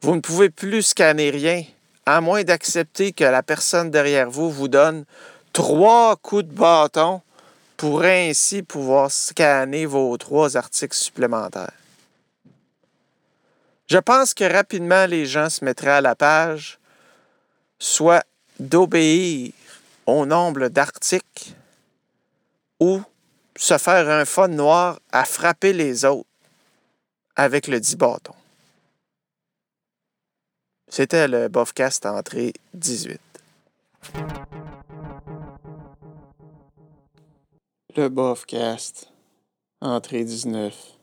vous 0.00 0.14
ne 0.14 0.20
pouvez 0.20 0.50
plus 0.50 0.82
scanner 0.82 1.30
rien, 1.30 1.64
à 2.06 2.20
moins 2.20 2.44
d'accepter 2.44 3.12
que 3.12 3.24
la 3.24 3.42
personne 3.42 3.90
derrière 3.90 4.30
vous 4.30 4.50
vous 4.50 4.68
donne 4.68 5.04
trois 5.52 6.16
coups 6.16 6.44
de 6.44 6.52
bâton 6.52 7.20
pour 7.76 8.02
ainsi 8.02 8.62
pouvoir 8.62 9.10
scanner 9.10 9.86
vos 9.86 10.16
trois 10.16 10.56
articles 10.56 10.96
supplémentaires. 10.96 11.77
Je 13.88 13.96
pense 13.96 14.34
que 14.34 14.44
rapidement 14.44 15.06
les 15.06 15.24
gens 15.24 15.48
se 15.48 15.64
mettraient 15.64 15.88
à 15.88 16.00
la 16.02 16.14
page, 16.14 16.78
soit 17.78 18.24
d'obéir 18.60 19.52
au 20.04 20.26
nombre 20.26 20.68
d'articles 20.68 21.54
ou 22.80 23.00
se 23.56 23.78
faire 23.78 24.08
un 24.10 24.26
fun 24.26 24.48
noir 24.48 25.00
à 25.10 25.24
frapper 25.24 25.72
les 25.72 26.04
autres 26.04 26.28
avec 27.34 27.66
le 27.66 27.80
dit 27.80 27.96
bâton. 27.96 28.34
C'était 30.88 31.26
le 31.26 31.48
Bofcast 31.48 32.04
entrée 32.04 32.52
18. 32.74 33.20
Le 37.96 38.08
Bofcast, 38.08 39.10
entrée 39.80 40.24
19. 40.24 40.97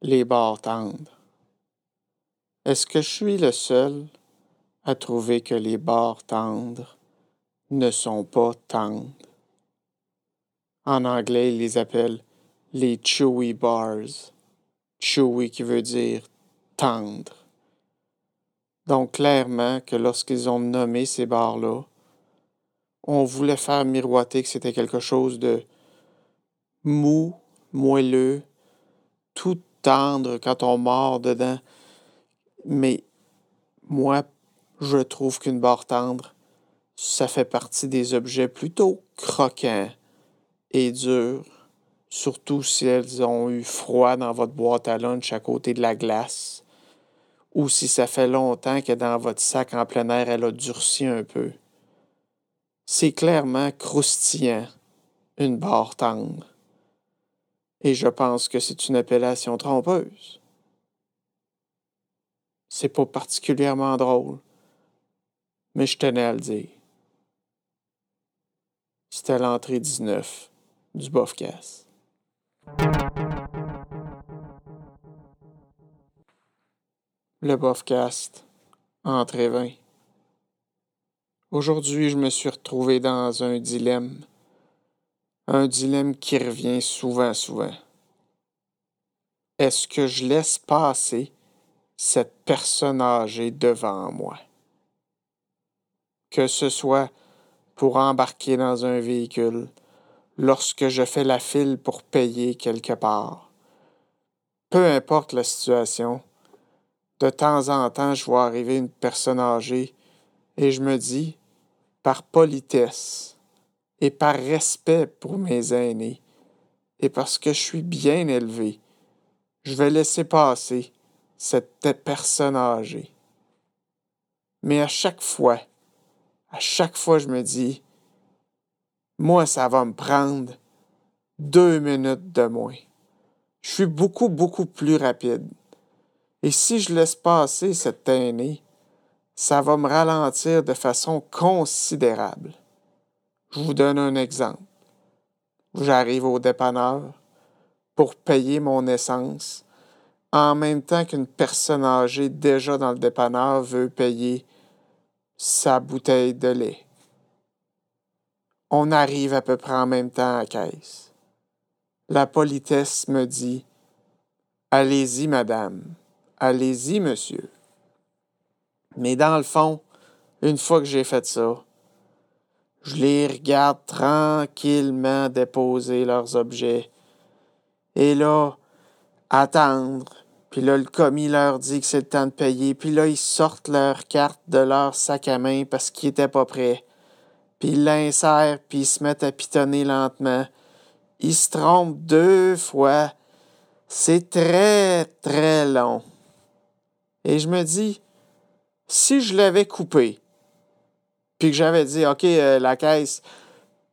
Les 0.00 0.24
barres 0.24 0.60
tendres. 0.60 1.18
Est-ce 2.64 2.86
que 2.86 3.02
je 3.02 3.08
suis 3.08 3.36
le 3.36 3.50
seul 3.50 4.06
à 4.84 4.94
trouver 4.94 5.40
que 5.40 5.56
les 5.56 5.76
barres 5.76 6.22
tendres 6.22 6.96
ne 7.70 7.90
sont 7.90 8.22
pas 8.22 8.52
tendres? 8.68 9.10
En 10.84 11.04
anglais, 11.04 11.52
ils 11.52 11.58
les 11.58 11.78
appellent 11.78 12.22
les 12.72 13.00
chewy 13.02 13.54
bars. 13.54 14.30
Chewy 15.00 15.50
qui 15.50 15.64
veut 15.64 15.82
dire 15.82 16.22
tendre. 16.76 17.34
Donc 18.86 19.12
clairement 19.12 19.80
que 19.80 19.96
lorsqu'ils 19.96 20.48
ont 20.48 20.60
nommé 20.60 21.06
ces 21.06 21.26
barres-là, 21.26 21.82
on 23.02 23.24
voulait 23.24 23.56
faire 23.56 23.84
miroiter 23.84 24.44
que 24.44 24.48
c'était 24.48 24.72
quelque 24.72 25.00
chose 25.00 25.40
de 25.40 25.64
mou, 26.84 27.34
moelleux, 27.72 28.42
tout 29.34 29.58
tendre 29.82 30.38
quand 30.38 30.62
on 30.62 30.78
mord 30.78 31.20
dedans. 31.20 31.58
Mais 32.64 33.04
moi, 33.88 34.24
je 34.80 34.98
trouve 34.98 35.38
qu'une 35.38 35.60
barre 35.60 35.86
tendre, 35.86 36.34
ça 36.96 37.28
fait 37.28 37.44
partie 37.44 37.88
des 37.88 38.14
objets 38.14 38.48
plutôt 38.48 39.02
croquants 39.16 39.90
et 40.70 40.92
durs, 40.92 41.44
surtout 42.10 42.62
si 42.62 42.86
elles 42.86 43.22
ont 43.22 43.48
eu 43.50 43.62
froid 43.62 44.16
dans 44.16 44.32
votre 44.32 44.52
boîte 44.52 44.88
à 44.88 44.98
lunch 44.98 45.32
à 45.32 45.40
côté 45.40 45.74
de 45.74 45.80
la 45.80 45.94
glace, 45.94 46.64
ou 47.54 47.68
si 47.68 47.88
ça 47.88 48.06
fait 48.06 48.28
longtemps 48.28 48.82
que 48.82 48.92
dans 48.92 49.16
votre 49.18 49.40
sac 49.40 49.74
en 49.74 49.86
plein 49.86 50.08
air, 50.10 50.28
elle 50.28 50.44
a 50.44 50.50
durci 50.50 51.06
un 51.06 51.24
peu. 51.24 51.52
C'est 52.86 53.12
clairement 53.12 53.70
croustillant, 53.70 54.66
une 55.38 55.56
barre 55.56 55.96
tendre. 55.96 56.46
Et 57.82 57.94
je 57.94 58.08
pense 58.08 58.48
que 58.48 58.58
c'est 58.58 58.88
une 58.88 58.96
appellation 58.96 59.56
trompeuse. 59.56 60.40
C'est 62.68 62.88
pas 62.88 63.06
particulièrement 63.06 63.96
drôle, 63.96 64.38
mais 65.74 65.86
je 65.86 65.96
tenais 65.96 66.24
à 66.24 66.32
le 66.32 66.40
dire. 66.40 66.68
C'était 69.10 69.38
l'entrée 69.38 69.80
19 69.80 70.50
du 70.94 71.08
Bofcast. 71.08 71.86
Le 77.40 77.56
Bofcast, 77.56 78.44
entrée 79.04 79.48
20. 79.48 79.70
Aujourd'hui, 81.50 82.10
je 82.10 82.16
me 82.16 82.28
suis 82.28 82.48
retrouvé 82.48 83.00
dans 83.00 83.42
un 83.42 83.58
dilemme. 83.58 84.18
Un 85.50 85.66
dilemme 85.66 86.14
qui 86.14 86.36
revient 86.36 86.82
souvent, 86.82 87.32
souvent. 87.32 87.72
Est-ce 89.58 89.88
que 89.88 90.06
je 90.06 90.26
laisse 90.26 90.58
passer 90.58 91.32
cette 91.96 92.34
personne 92.44 93.00
âgée 93.00 93.50
devant 93.50 94.12
moi? 94.12 94.38
Que 96.30 96.48
ce 96.48 96.68
soit 96.68 97.10
pour 97.76 97.96
embarquer 97.96 98.58
dans 98.58 98.84
un 98.84 99.00
véhicule, 99.00 99.70
lorsque 100.36 100.88
je 100.88 101.06
fais 101.06 101.24
la 101.24 101.38
file 101.38 101.78
pour 101.78 102.02
payer 102.02 102.54
quelque 102.54 102.92
part. 102.92 103.50
Peu 104.68 104.84
importe 104.84 105.32
la 105.32 105.44
situation, 105.44 106.20
de 107.20 107.30
temps 107.30 107.70
en 107.70 107.88
temps, 107.88 108.14
je 108.14 108.26
vois 108.26 108.44
arriver 108.44 108.76
une 108.76 108.90
personne 108.90 109.40
âgée 109.40 109.94
et 110.58 110.72
je 110.72 110.82
me 110.82 110.98
dis, 110.98 111.38
par 112.02 112.22
politesse 112.22 113.37
et 114.00 114.10
par 114.10 114.34
respect 114.34 115.06
pour 115.06 115.38
mes 115.38 115.72
aînés, 115.72 116.20
et 117.00 117.08
parce 117.08 117.38
que 117.38 117.52
je 117.52 117.60
suis 117.60 117.82
bien 117.82 118.28
élevé, 118.28 118.80
je 119.64 119.74
vais 119.74 119.90
laisser 119.90 120.24
passer 120.24 120.92
cette 121.36 122.02
personne 122.04 122.56
âgée. 122.56 123.12
Mais 124.62 124.80
à 124.80 124.88
chaque 124.88 125.22
fois, 125.22 125.60
à 126.50 126.58
chaque 126.58 126.96
fois, 126.96 127.18
je 127.18 127.28
me 127.28 127.42
dis, 127.42 127.82
moi, 129.18 129.46
ça 129.46 129.68
va 129.68 129.84
me 129.84 129.92
prendre 129.92 130.54
deux 131.38 131.78
minutes 131.78 132.32
de 132.32 132.46
moins. 132.46 132.76
Je 133.60 133.70
suis 133.70 133.86
beaucoup, 133.86 134.28
beaucoup 134.28 134.66
plus 134.66 134.96
rapide. 134.96 135.46
Et 136.42 136.50
si 136.50 136.78
je 136.78 136.94
laisse 136.94 137.14
passer 137.14 137.74
cette 137.74 138.08
année, 138.08 138.62
ça 139.34 139.60
va 139.60 139.76
me 139.76 139.88
ralentir 139.88 140.62
de 140.62 140.74
façon 140.74 141.20
considérable. 141.30 142.52
Je 143.50 143.60
vous 143.60 143.74
donne 143.74 143.98
un 143.98 144.14
exemple. 144.14 144.62
J'arrive 145.74 146.24
au 146.24 146.38
dépanneur 146.38 147.12
pour 147.94 148.14
payer 148.14 148.60
mon 148.60 148.86
essence 148.86 149.64
en 150.32 150.54
même 150.54 150.82
temps 150.82 151.04
qu'une 151.04 151.26
personne 151.26 151.84
âgée 151.84 152.28
déjà 152.28 152.76
dans 152.76 152.92
le 152.92 152.98
dépanneur 152.98 153.62
veut 153.62 153.88
payer 153.88 154.44
sa 155.36 155.80
bouteille 155.80 156.34
de 156.34 156.48
lait. 156.48 156.84
On 158.70 158.92
arrive 158.92 159.32
à 159.32 159.40
peu 159.40 159.56
près 159.56 159.72
en 159.72 159.86
même 159.86 160.10
temps 160.10 160.36
à 160.36 160.38
la 160.40 160.46
caisse. 160.46 161.12
La 162.10 162.26
politesse 162.26 163.08
me 163.08 163.24
dit 163.24 163.64
Allez-y, 164.70 165.28
madame. 165.28 165.82
Allez-y, 166.36 167.00
monsieur. 167.00 167.50
Mais 168.96 169.16
dans 169.16 169.38
le 169.38 169.42
fond, 169.42 169.80
une 170.42 170.58
fois 170.58 170.80
que 170.80 170.86
j'ai 170.86 171.04
fait 171.04 171.24
ça, 171.24 171.64
je 172.82 172.96
les 172.96 173.26
regarde 173.26 173.78
tranquillement 173.86 175.28
déposer 175.28 176.04
leurs 176.04 176.36
objets. 176.36 176.90
Et 177.94 178.14
là, 178.14 178.52
attendre. 179.30 180.12
Puis 180.50 180.60
là, 180.62 180.76
le 180.76 180.84
commis 180.84 181.28
leur 181.28 181.58
dit 181.58 181.80
que 181.80 181.86
c'est 181.86 181.98
le 181.98 182.06
temps 182.08 182.26
de 182.26 182.32
payer. 182.32 182.74
Puis 182.74 182.90
là, 182.90 183.06
ils 183.06 183.16
sortent 183.16 183.68
leur 183.68 184.06
carte 184.06 184.40
de 184.48 184.58
leur 184.58 184.94
sac 184.94 185.28
à 185.28 185.38
main 185.38 185.64
parce 185.64 185.90
qu'ils 185.90 186.08
n'étaient 186.08 186.28
pas 186.28 186.46
prêts. 186.46 186.84
Puis 187.58 187.70
ils 187.70 187.84
l'insèrent, 187.84 188.58
puis 188.68 188.78
ils 188.78 188.86
se 188.86 189.02
mettent 189.02 189.24
à 189.24 189.32
pitonner 189.32 189.84
lentement. 189.84 190.46
Ils 191.20 191.34
se 191.34 191.50
trompent 191.50 191.98
deux 191.98 192.56
fois. 192.56 193.12
C'est 193.88 194.30
très, 194.30 195.04
très 195.04 195.66
long. 195.66 196.02
Et 197.24 197.38
je 197.38 197.48
me 197.48 197.62
dis, 197.62 198.00
si 198.86 199.20
je 199.20 199.36
l'avais 199.36 199.66
coupé, 199.66 200.20
puis 201.38 201.50
que 201.50 201.56
j'avais 201.56 201.84
dit, 201.84 202.04
OK, 202.06 202.24
euh, 202.24 202.58
la 202.58 202.76
caisse, 202.76 203.22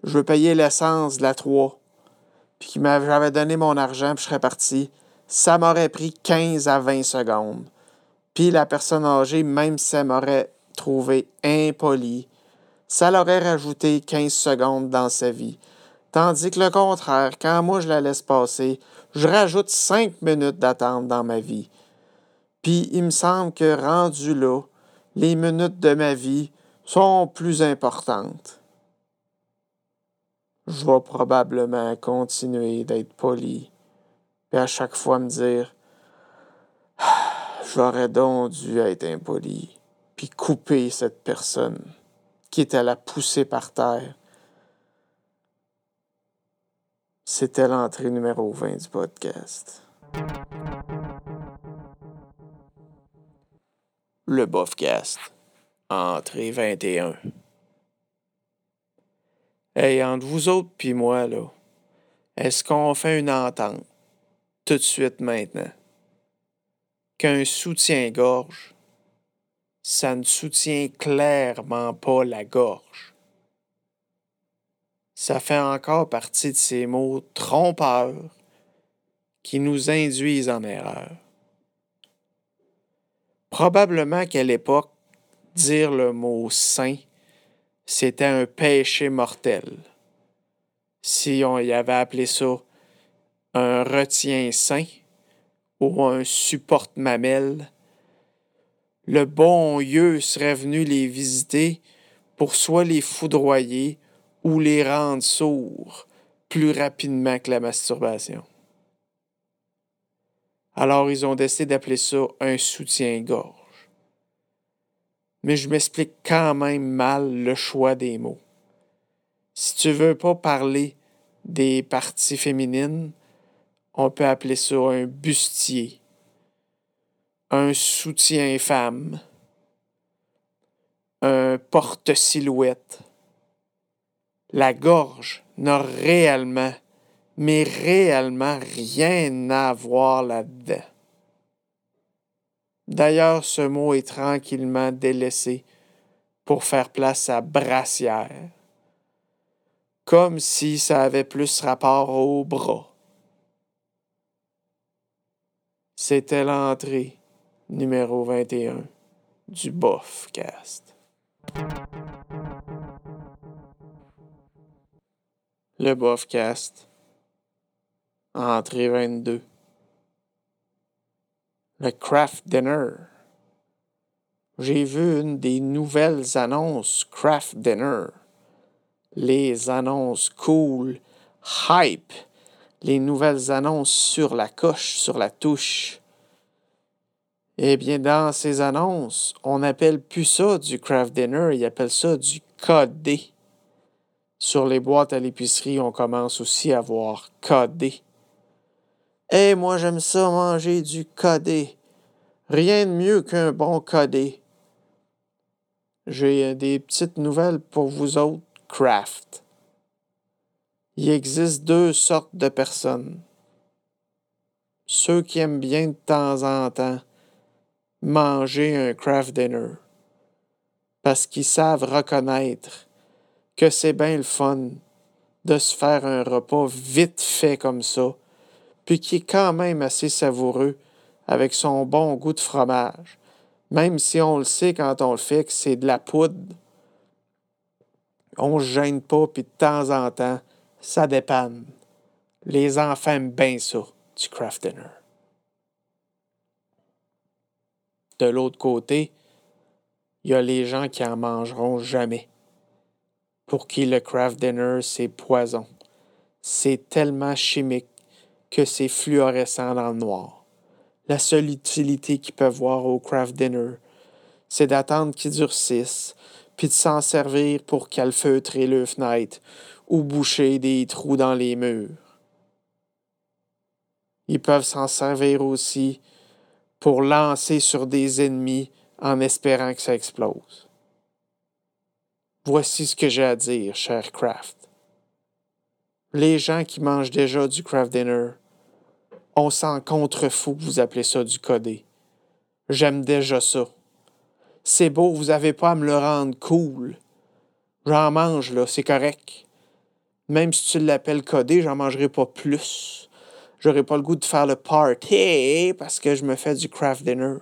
je 0.03 0.11
veux 0.11 0.23
payer 0.23 0.55
l'essence 0.55 1.17
de 1.17 1.23
la 1.23 1.33
3, 1.33 1.79
puis 2.59 2.69
qu'il 2.69 2.81
m'avait 2.81 3.31
donné 3.31 3.57
mon 3.57 3.77
argent, 3.77 4.15
puis 4.15 4.23
je 4.23 4.29
serais 4.29 4.39
parti, 4.39 4.89
ça 5.27 5.57
m'aurait 5.57 5.89
pris 5.89 6.13
15 6.13 6.67
à 6.67 6.79
20 6.79 7.03
secondes. 7.03 7.65
Puis 8.33 8.51
la 8.51 8.65
personne 8.65 9.05
âgée, 9.05 9.43
même 9.43 9.77
si 9.77 9.95
elle 9.95 10.07
m'aurait 10.07 10.51
trouvé 10.75 11.27
impoli, 11.43 12.27
ça 12.87 13.09
l'aurait 13.09 13.39
rajouté 13.39 14.01
15 14.01 14.31
secondes 14.31 14.89
dans 14.89 15.09
sa 15.09 15.31
vie. 15.31 15.57
Tandis 16.11 16.51
que 16.51 16.59
le 16.59 16.69
contraire, 16.69 17.31
quand 17.41 17.63
moi 17.63 17.81
je 17.81 17.87
la 17.87 18.01
laisse 18.01 18.21
passer, 18.21 18.79
je 19.15 19.27
rajoute 19.27 19.69
5 19.69 20.21
minutes 20.21 20.59
d'attente 20.59 21.07
dans 21.07 21.23
ma 21.23 21.39
vie. 21.39 21.69
Puis 22.61 22.89
il 22.93 23.03
me 23.03 23.09
semble 23.09 23.51
que 23.53 23.75
rendu 23.79 24.33
là, 24.33 24.61
les 25.15 25.35
minutes 25.35 25.79
de 25.79 25.93
ma 25.93 26.13
vie 26.13 26.51
sont 26.85 27.27
plus 27.27 27.61
importantes. 27.61 28.61
Je 30.67 30.85
vais 30.85 31.01
probablement 31.01 31.95
continuer 31.95 32.83
d'être 32.83 33.13
poli, 33.13 33.71
et 34.51 34.57
à 34.57 34.67
chaque 34.67 34.95
fois 34.95 35.19
me 35.19 35.29
dire 35.29 35.75
J'aurais 37.73 38.07
donc 38.07 38.51
dû 38.51 38.79
être 38.79 39.03
impoli, 39.03 39.77
puis 40.15 40.29
couper 40.29 40.89
cette 40.89 41.23
personne, 41.23 41.83
quitte 42.49 42.73
à 42.73 42.83
la 42.83 42.95
pousser 42.95 43.45
par 43.45 43.73
terre. 43.73 44.15
C'était 47.25 47.67
l'entrée 47.67 48.11
numéro 48.11 48.51
20 48.51 48.77
du 48.77 48.87
podcast. 48.87 49.83
Le 54.27 54.45
Bofcast. 54.45 55.34
Entrée 55.89 56.49
21. 56.49 57.15
Hey, 59.75 60.03
entre 60.03 60.25
vous 60.25 60.49
autres 60.49 60.71
puis 60.79 60.95
moi, 60.95 61.27
là, 61.27 61.45
est-ce 62.35 62.63
qu'on 62.63 62.95
fait 62.95 63.19
une 63.19 63.29
entente 63.29 63.85
tout 64.65 64.73
de 64.73 64.79
suite 64.79 65.21
maintenant? 65.21 65.69
Qu'un 67.19 67.45
soutien-gorge, 67.45 68.73
ça 69.83 70.15
ne 70.15 70.23
soutient 70.23 70.87
clairement 70.87 71.93
pas 71.93 72.23
la 72.23 72.43
gorge? 72.43 73.13
Ça 75.13 75.39
fait 75.39 75.59
encore 75.59 76.09
partie 76.09 76.51
de 76.51 76.57
ces 76.57 76.87
mots 76.87 77.21
trompeurs 77.35 78.23
qui 79.43 79.59
nous 79.59 79.91
induisent 79.91 80.49
en 80.49 80.63
erreur. 80.63 81.11
Probablement 83.51 84.25
qu'à 84.25 84.43
l'époque, 84.43 84.94
dire 85.55 85.91
le 85.91 86.11
mot 86.11 86.49
saint, 86.49 86.97
c'était 87.85 88.25
un 88.25 88.45
péché 88.45 89.09
mortel. 89.09 89.63
Si 91.01 91.43
on 91.45 91.59
y 91.59 91.71
avait 91.71 91.93
appelé 91.93 92.25
ça 92.25 92.57
un 93.53 93.83
retien 93.83 94.51
saint 94.51 94.85
ou 95.79 96.03
un 96.03 96.23
supporte-mamelle, 96.23 97.71
le 99.05 99.25
bon 99.25 99.79
Dieu 99.79 100.19
serait 100.19 100.55
venu 100.55 100.83
les 100.83 101.07
visiter 101.07 101.81
pour 102.35 102.55
soit 102.55 102.83
les 102.83 103.01
foudroyer 103.01 103.97
ou 104.43 104.59
les 104.59 104.83
rendre 104.83 105.23
sourds 105.23 106.07
plus 106.49 106.71
rapidement 106.71 107.39
que 107.39 107.51
la 107.51 107.59
masturbation. 107.59 108.43
Alors 110.75 111.09
ils 111.09 111.25
ont 111.25 111.35
décidé 111.35 111.67
d'appeler 111.67 111.97
ça 111.97 112.25
un 112.41 112.57
soutien-gorge 112.57 113.64
mais 115.45 115.57
je 115.57 115.69
m'explique 115.69 116.13
quand 116.25 116.55
même 116.55 116.89
mal 116.89 117.31
le 117.31 117.53
choix 117.53 117.93
des 117.93 118.17
mots. 118.17 118.39
Si 119.53 119.75
tu 119.75 119.91
veux 119.91 120.15
pas 120.15 120.33
parler 120.33 120.95
des 121.45 121.83
parties 121.83 122.35
féminines, 122.35 123.11
on 123.93 124.09
peut 124.09 124.25
appeler 124.25 124.55
ça 124.55 124.75
un 124.75 125.05
bustier, 125.05 126.01
un 127.51 127.75
soutien-femme, 127.75 129.19
un 131.21 131.59
porte-silhouette. 131.59 133.01
La 134.51 134.73
gorge 134.73 135.43
n'a 135.59 135.77
réellement, 135.77 136.73
mais 137.37 137.61
réellement 137.61 138.57
rien 138.73 139.51
à 139.51 139.73
voir 139.73 140.23
là-dedans. 140.23 140.94
D'ailleurs, 142.87 143.43
ce 143.43 143.61
mot 143.61 143.93
est 143.93 144.07
tranquillement 144.07 144.91
délaissé 144.91 145.65
pour 146.45 146.63
faire 146.63 146.91
place 146.91 147.29
à 147.29 147.41
brassière, 147.41 148.49
comme 150.03 150.39
si 150.39 150.77
ça 150.77 151.03
avait 151.03 151.23
plus 151.23 151.61
rapport 151.61 152.09
au 152.09 152.45
bras. 152.45 152.91
C'était 155.95 156.43
l'entrée 156.43 157.17
numéro 157.69 158.23
21 158.23 158.83
du 159.47 159.71
Bofcast. 159.71 160.95
Le 165.79 165.93
Bofcast. 165.93 166.87
Entrée 168.35 168.89
22 168.89 169.41
le 171.79 171.91
Craft 171.91 172.47
Dinner. 172.47 172.91
J'ai 174.57 174.85
vu 174.85 175.19
une 175.19 175.39
des 175.39 175.59
nouvelles 175.59 176.37
annonces 176.37 177.05
Craft 177.11 177.57
Dinner. 177.57 178.05
Les 179.15 179.69
annonces 179.69 180.29
cool, 180.29 180.99
hype, 181.69 182.13
les 182.81 182.99
nouvelles 182.99 183.51
annonces 183.51 183.91
sur 183.91 184.35
la 184.35 184.47
coche, 184.47 184.97
sur 184.97 185.17
la 185.17 185.29
touche. 185.29 186.01
Eh 187.57 187.77
bien, 187.77 187.99
dans 187.99 188.33
ces 188.33 188.61
annonces, 188.61 189.33
on 189.43 189.59
n'appelle 189.59 190.01
plus 190.01 190.25
ça 190.25 190.57
du 190.57 190.79
craft 190.79 191.13
dinner, 191.13 191.55
ils 191.55 191.63
appellent 191.63 191.89
ça 191.89 192.17
du 192.17 192.41
KD. 192.57 193.31
Sur 194.37 194.65
les 194.65 194.81
boîtes 194.81 195.13
à 195.13 195.19
l'épicerie, 195.19 195.79
on 195.79 195.93
commence 195.93 196.41
aussi 196.41 196.73
à 196.73 196.81
voir 196.81 197.29
KD. 197.39 198.01
Eh, 199.31 199.55
moi, 199.55 199.77
j'aime 199.77 199.99
ça 199.99 200.29
manger 200.29 200.81
du 200.81 201.05
codé. 201.05 201.77
Rien 202.49 202.85
de 202.85 202.91
mieux 202.91 203.21
qu'un 203.23 203.51
bon 203.51 203.79
codé. 203.79 204.41
J'ai 206.05 206.53
des 206.53 206.79
petites 206.79 207.17
nouvelles 207.17 207.59
pour 207.59 207.87
vous 207.87 208.19
autres, 208.19 208.43
craft. 208.67 209.43
Il 210.95 211.09
existe 211.09 211.63
deux 211.63 211.91
sortes 211.91 212.35
de 212.35 212.49
personnes. 212.49 213.19
Ceux 214.85 215.23
qui 215.23 215.39
aiment 215.39 215.59
bien 215.59 215.87
de 215.87 215.95
temps 216.05 216.43
en 216.43 216.69
temps 216.69 216.99
manger 218.03 218.75
un 218.75 218.93
craft 218.93 219.35
dinner 219.35 219.71
parce 221.01 221.25
qu'ils 221.25 221.45
savent 221.45 221.83
reconnaître 221.83 222.87
que 223.55 223.71
c'est 223.71 223.93
bien 223.93 224.17
le 224.17 224.23
fun 224.23 224.69
de 225.43 225.57
se 225.57 225.75
faire 225.75 226.05
un 226.05 226.23
repas 226.23 226.67
vite 226.67 227.21
fait 227.21 227.57
comme 227.57 227.81
ça 227.81 228.15
puis 228.85 228.99
qui 228.99 229.17
est 229.17 229.29
quand 229.29 229.53
même 229.53 229.81
assez 229.81 230.09
savoureux 230.09 230.77
avec 231.27 231.53
son 231.53 231.85
bon 231.85 232.13
goût 232.15 232.33
de 232.33 232.39
fromage, 232.39 233.17
même 233.71 233.97
si 233.99 234.21
on 234.21 234.37
le 234.37 234.43
sait 234.43 234.73
quand 234.73 235.01
on 235.01 235.11
le 235.11 235.17
fait 235.17 235.43
que 235.43 235.51
c'est 235.51 235.75
de 235.75 235.87
la 235.87 235.97
poudre. 235.99 236.55
On 238.37 238.59
se 238.59 238.65
gêne 238.65 239.01
pas, 239.01 239.27
puis 239.27 239.43
de 239.43 239.49
temps 239.57 239.89
en 239.89 240.11
temps, 240.11 240.39
ça 240.79 241.07
dépanne. 241.07 241.65
Les 242.45 242.77
enfants 242.77 243.11
aiment 243.11 243.31
bien 243.31 243.57
ça, 243.57 243.79
du 244.15 244.29
craft 244.29 244.67
dinner. 244.67 244.89
De 248.19 248.27
l'autre 248.27 248.57
côté, 248.57 249.11
il 250.23 250.31
y 250.31 250.33
a 250.33 250.41
les 250.41 250.65
gens 250.65 250.89
qui 250.89 251.03
en 251.03 251.17
mangeront 251.17 251.79
jamais. 251.79 252.27
Pour 253.45 253.67
qui 253.67 253.85
le 253.85 253.99
craft 253.99 254.39
dinner, 254.39 254.81
c'est 254.81 255.07
poison. 255.07 255.67
C'est 256.41 256.89
tellement 256.89 257.35
chimique 257.35 257.87
que 258.51 258.65
c'est 258.65 258.87
fluorescent 258.87 259.75
dans 259.75 259.89
le 259.89 259.99
noir. 259.99 260.45
La 261.07 261.19
seule 261.19 261.49
utilité 261.49 262.17
qu'ils 262.17 262.35
peuvent 262.35 262.53
voir 262.53 262.85
au 262.85 262.99
craft 262.99 263.35
dinner, 263.35 263.75
c'est 264.49 264.67
d'attendre 264.67 265.13
qu'il 265.13 265.31
durcisse, 265.31 266.15
puis 266.57 266.67
de 266.67 266.73
s'en 266.73 267.01
servir 267.01 267.61
pour 267.63 267.89
calfeutrer 267.89 268.67
le 268.67 268.85
fenêtre 268.85 269.39
ou 269.87 270.03
boucher 270.03 270.57
des 270.59 270.85
trous 270.87 271.17
dans 271.17 271.33
les 271.33 271.55
murs. 271.55 271.89
Ils 274.27 274.41
peuvent 274.41 274.63
s'en 274.63 274.87
servir 274.87 275.41
aussi 275.41 275.99
pour 276.79 277.01
lancer 277.01 277.59
sur 277.59 277.87
des 277.87 278.21
ennemis 278.21 278.71
en 278.99 279.19
espérant 279.19 279.73
que 279.73 279.81
ça 279.81 279.93
explose. 279.93 280.67
Voici 282.45 282.85
ce 282.85 282.95
que 282.95 283.09
j'ai 283.09 283.23
à 283.23 283.35
dire, 283.35 283.75
cher 283.75 284.11
Kraft. 284.11 284.64
Les 286.17 286.39
gens 286.39 286.63
qui 286.63 286.79
mangent 286.79 287.11
déjà 287.11 287.45
du 287.45 287.61
craft 287.61 287.91
dinner, 287.91 288.29
on 289.35 289.49
s'en 289.49 289.81
contrefou 289.81 290.55
que 290.55 290.63
vous 290.63 290.79
appelez 290.79 291.03
ça 291.03 291.25
du 291.25 291.39
codé. 291.39 291.83
J'aime 292.69 293.03
déjà 293.03 293.41
ça. 293.41 293.67
C'est 294.63 294.89
beau, 294.89 295.11
vous 295.11 295.25
n'avez 295.25 295.51
pas 295.51 295.71
à 295.71 295.75
me 295.75 295.85
le 295.85 295.97
rendre 295.97 296.39
cool. 296.39 296.95
J'en 297.85 298.11
mange, 298.11 298.53
là, 298.53 298.65
c'est 298.65 298.81
correct. 298.81 299.45
Même 300.29 300.53
si 300.53 300.71
tu 300.71 300.79
l'appelles 300.79 301.21
codé, 301.21 301.61
j'en 301.61 301.75
mangerai 301.75 302.07
pas 302.07 302.25
plus. 302.25 303.09
J'aurai 303.59 303.83
pas 303.83 303.97
le 303.97 304.01
goût 304.01 304.15
de 304.15 304.23
faire 304.23 304.45
le 304.45 304.55
party 304.55 305.73
parce 305.77 305.99
que 305.99 306.15
je 306.15 306.23
me 306.23 306.37
fais 306.37 306.55
du 306.55 306.69
craft 306.69 307.03
dinner. 307.03 307.39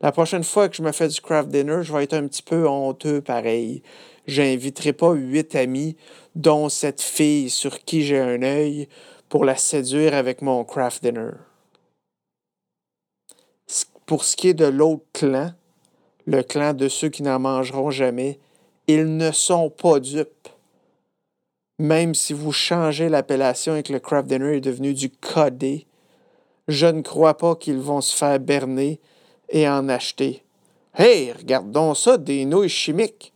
La 0.00 0.12
prochaine 0.12 0.44
fois 0.44 0.68
que 0.68 0.76
je 0.76 0.82
me 0.82 0.92
fais 0.92 1.08
du 1.08 1.20
craft 1.20 1.48
dinner, 1.48 1.80
je 1.82 1.92
vais 1.92 2.04
être 2.04 2.14
un 2.14 2.28
petit 2.28 2.42
peu 2.42 2.68
honteux 2.68 3.20
pareil. 3.20 3.82
J'inviterai 4.28 4.92
pas 4.92 5.12
huit 5.12 5.56
amis, 5.56 5.96
dont 6.36 6.68
cette 6.68 7.00
fille 7.00 7.50
sur 7.50 7.80
qui 7.80 8.02
j'ai 8.02 8.20
un 8.20 8.42
œil, 8.42 8.88
pour 9.28 9.44
la 9.44 9.56
séduire 9.56 10.14
avec 10.14 10.40
mon 10.40 10.64
craft 10.64 11.02
dinner. 11.02 11.32
Pour 14.06 14.24
ce 14.24 14.36
qui 14.36 14.48
est 14.48 14.54
de 14.54 14.66
l'autre 14.66 15.04
clan, 15.12 15.50
le 16.26 16.42
clan 16.42 16.74
de 16.74 16.88
ceux 16.88 17.08
qui 17.08 17.22
n'en 17.22 17.40
mangeront 17.40 17.90
jamais, 17.90 18.38
ils 18.86 19.16
ne 19.16 19.32
sont 19.32 19.68
pas 19.68 19.98
dupes. 19.98 20.48
Même 21.80 22.14
si 22.14 22.32
vous 22.32 22.52
changez 22.52 23.08
l'appellation 23.08 23.76
et 23.76 23.82
que 23.82 23.92
le 23.92 23.98
craft 23.98 24.28
dinner 24.28 24.56
est 24.56 24.60
devenu 24.60 24.94
du 24.94 25.10
codé, 25.10 25.86
je 26.68 26.86
ne 26.86 27.02
crois 27.02 27.36
pas 27.36 27.56
qu'ils 27.56 27.78
vont 27.78 28.00
se 28.00 28.14
faire 28.14 28.38
berner 28.38 29.00
et 29.48 29.68
en 29.68 29.88
acheter. 29.88 30.42
Hey, 30.94 31.32
regardons 31.32 31.94
ça, 31.94 32.18
des 32.18 32.44
nouilles 32.44 32.68
chimiques. 32.68 33.32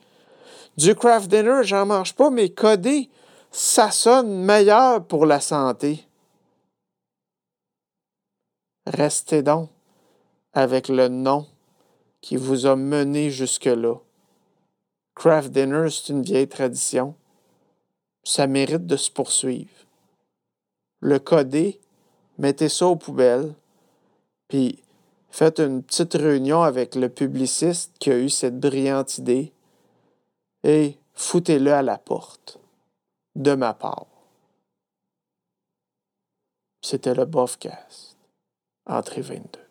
Du 0.77 0.94
craft 0.94 1.31
dinner, 1.31 1.61
j'en 1.62 1.87
mange 1.87 2.14
pas, 2.14 2.31
mais 2.31 2.48
codé, 2.48 3.11
ça 3.51 3.90
sonne 3.90 4.44
meilleur 4.44 5.05
pour 5.07 5.27
la 5.27 5.40
santé. 5.40 6.07
Restez 8.87 9.42
donc 9.42 9.70
avec 10.53 10.88
le 10.88 11.09
nom 11.09 11.46
qui 12.20 12.37
vous 12.37 12.66
a 12.66 12.77
mené 12.77 13.31
jusque-là. 13.31 13.96
Craft 15.14 15.53
dinner, 15.53 15.88
c'est 15.90 16.12
une 16.12 16.22
vieille 16.22 16.48
tradition. 16.48 17.14
Ça 18.25 18.46
mérite 18.46 18.87
de 18.87 18.96
se 18.96 19.11
poursuivre. 19.11 19.70
Le 21.01 21.18
codé, 21.18 21.81
mettez 22.38 22.68
ça 22.68 22.87
aux 22.87 22.96
poubelles, 22.96 23.55
puis 24.48 24.81
faites 25.32 25.60
une 25.60 25.82
petite 25.82 26.12
réunion 26.12 26.62
avec 26.62 26.94
le 26.94 27.08
publiciste 27.08 27.96
qui 27.98 28.10
a 28.10 28.18
eu 28.18 28.28
cette 28.28 28.60
brillante 28.60 29.16
idée 29.16 29.52
et 30.62 30.98
foutez-le 31.14 31.72
à 31.72 31.82
la 31.82 31.96
porte, 31.98 32.60
de 33.34 33.54
ma 33.54 33.72
part. 33.72 34.06
C'était 36.82 37.14
le 37.14 37.24
Bofcast, 37.24 38.16
entrée 38.86 39.22
22. 39.22 39.62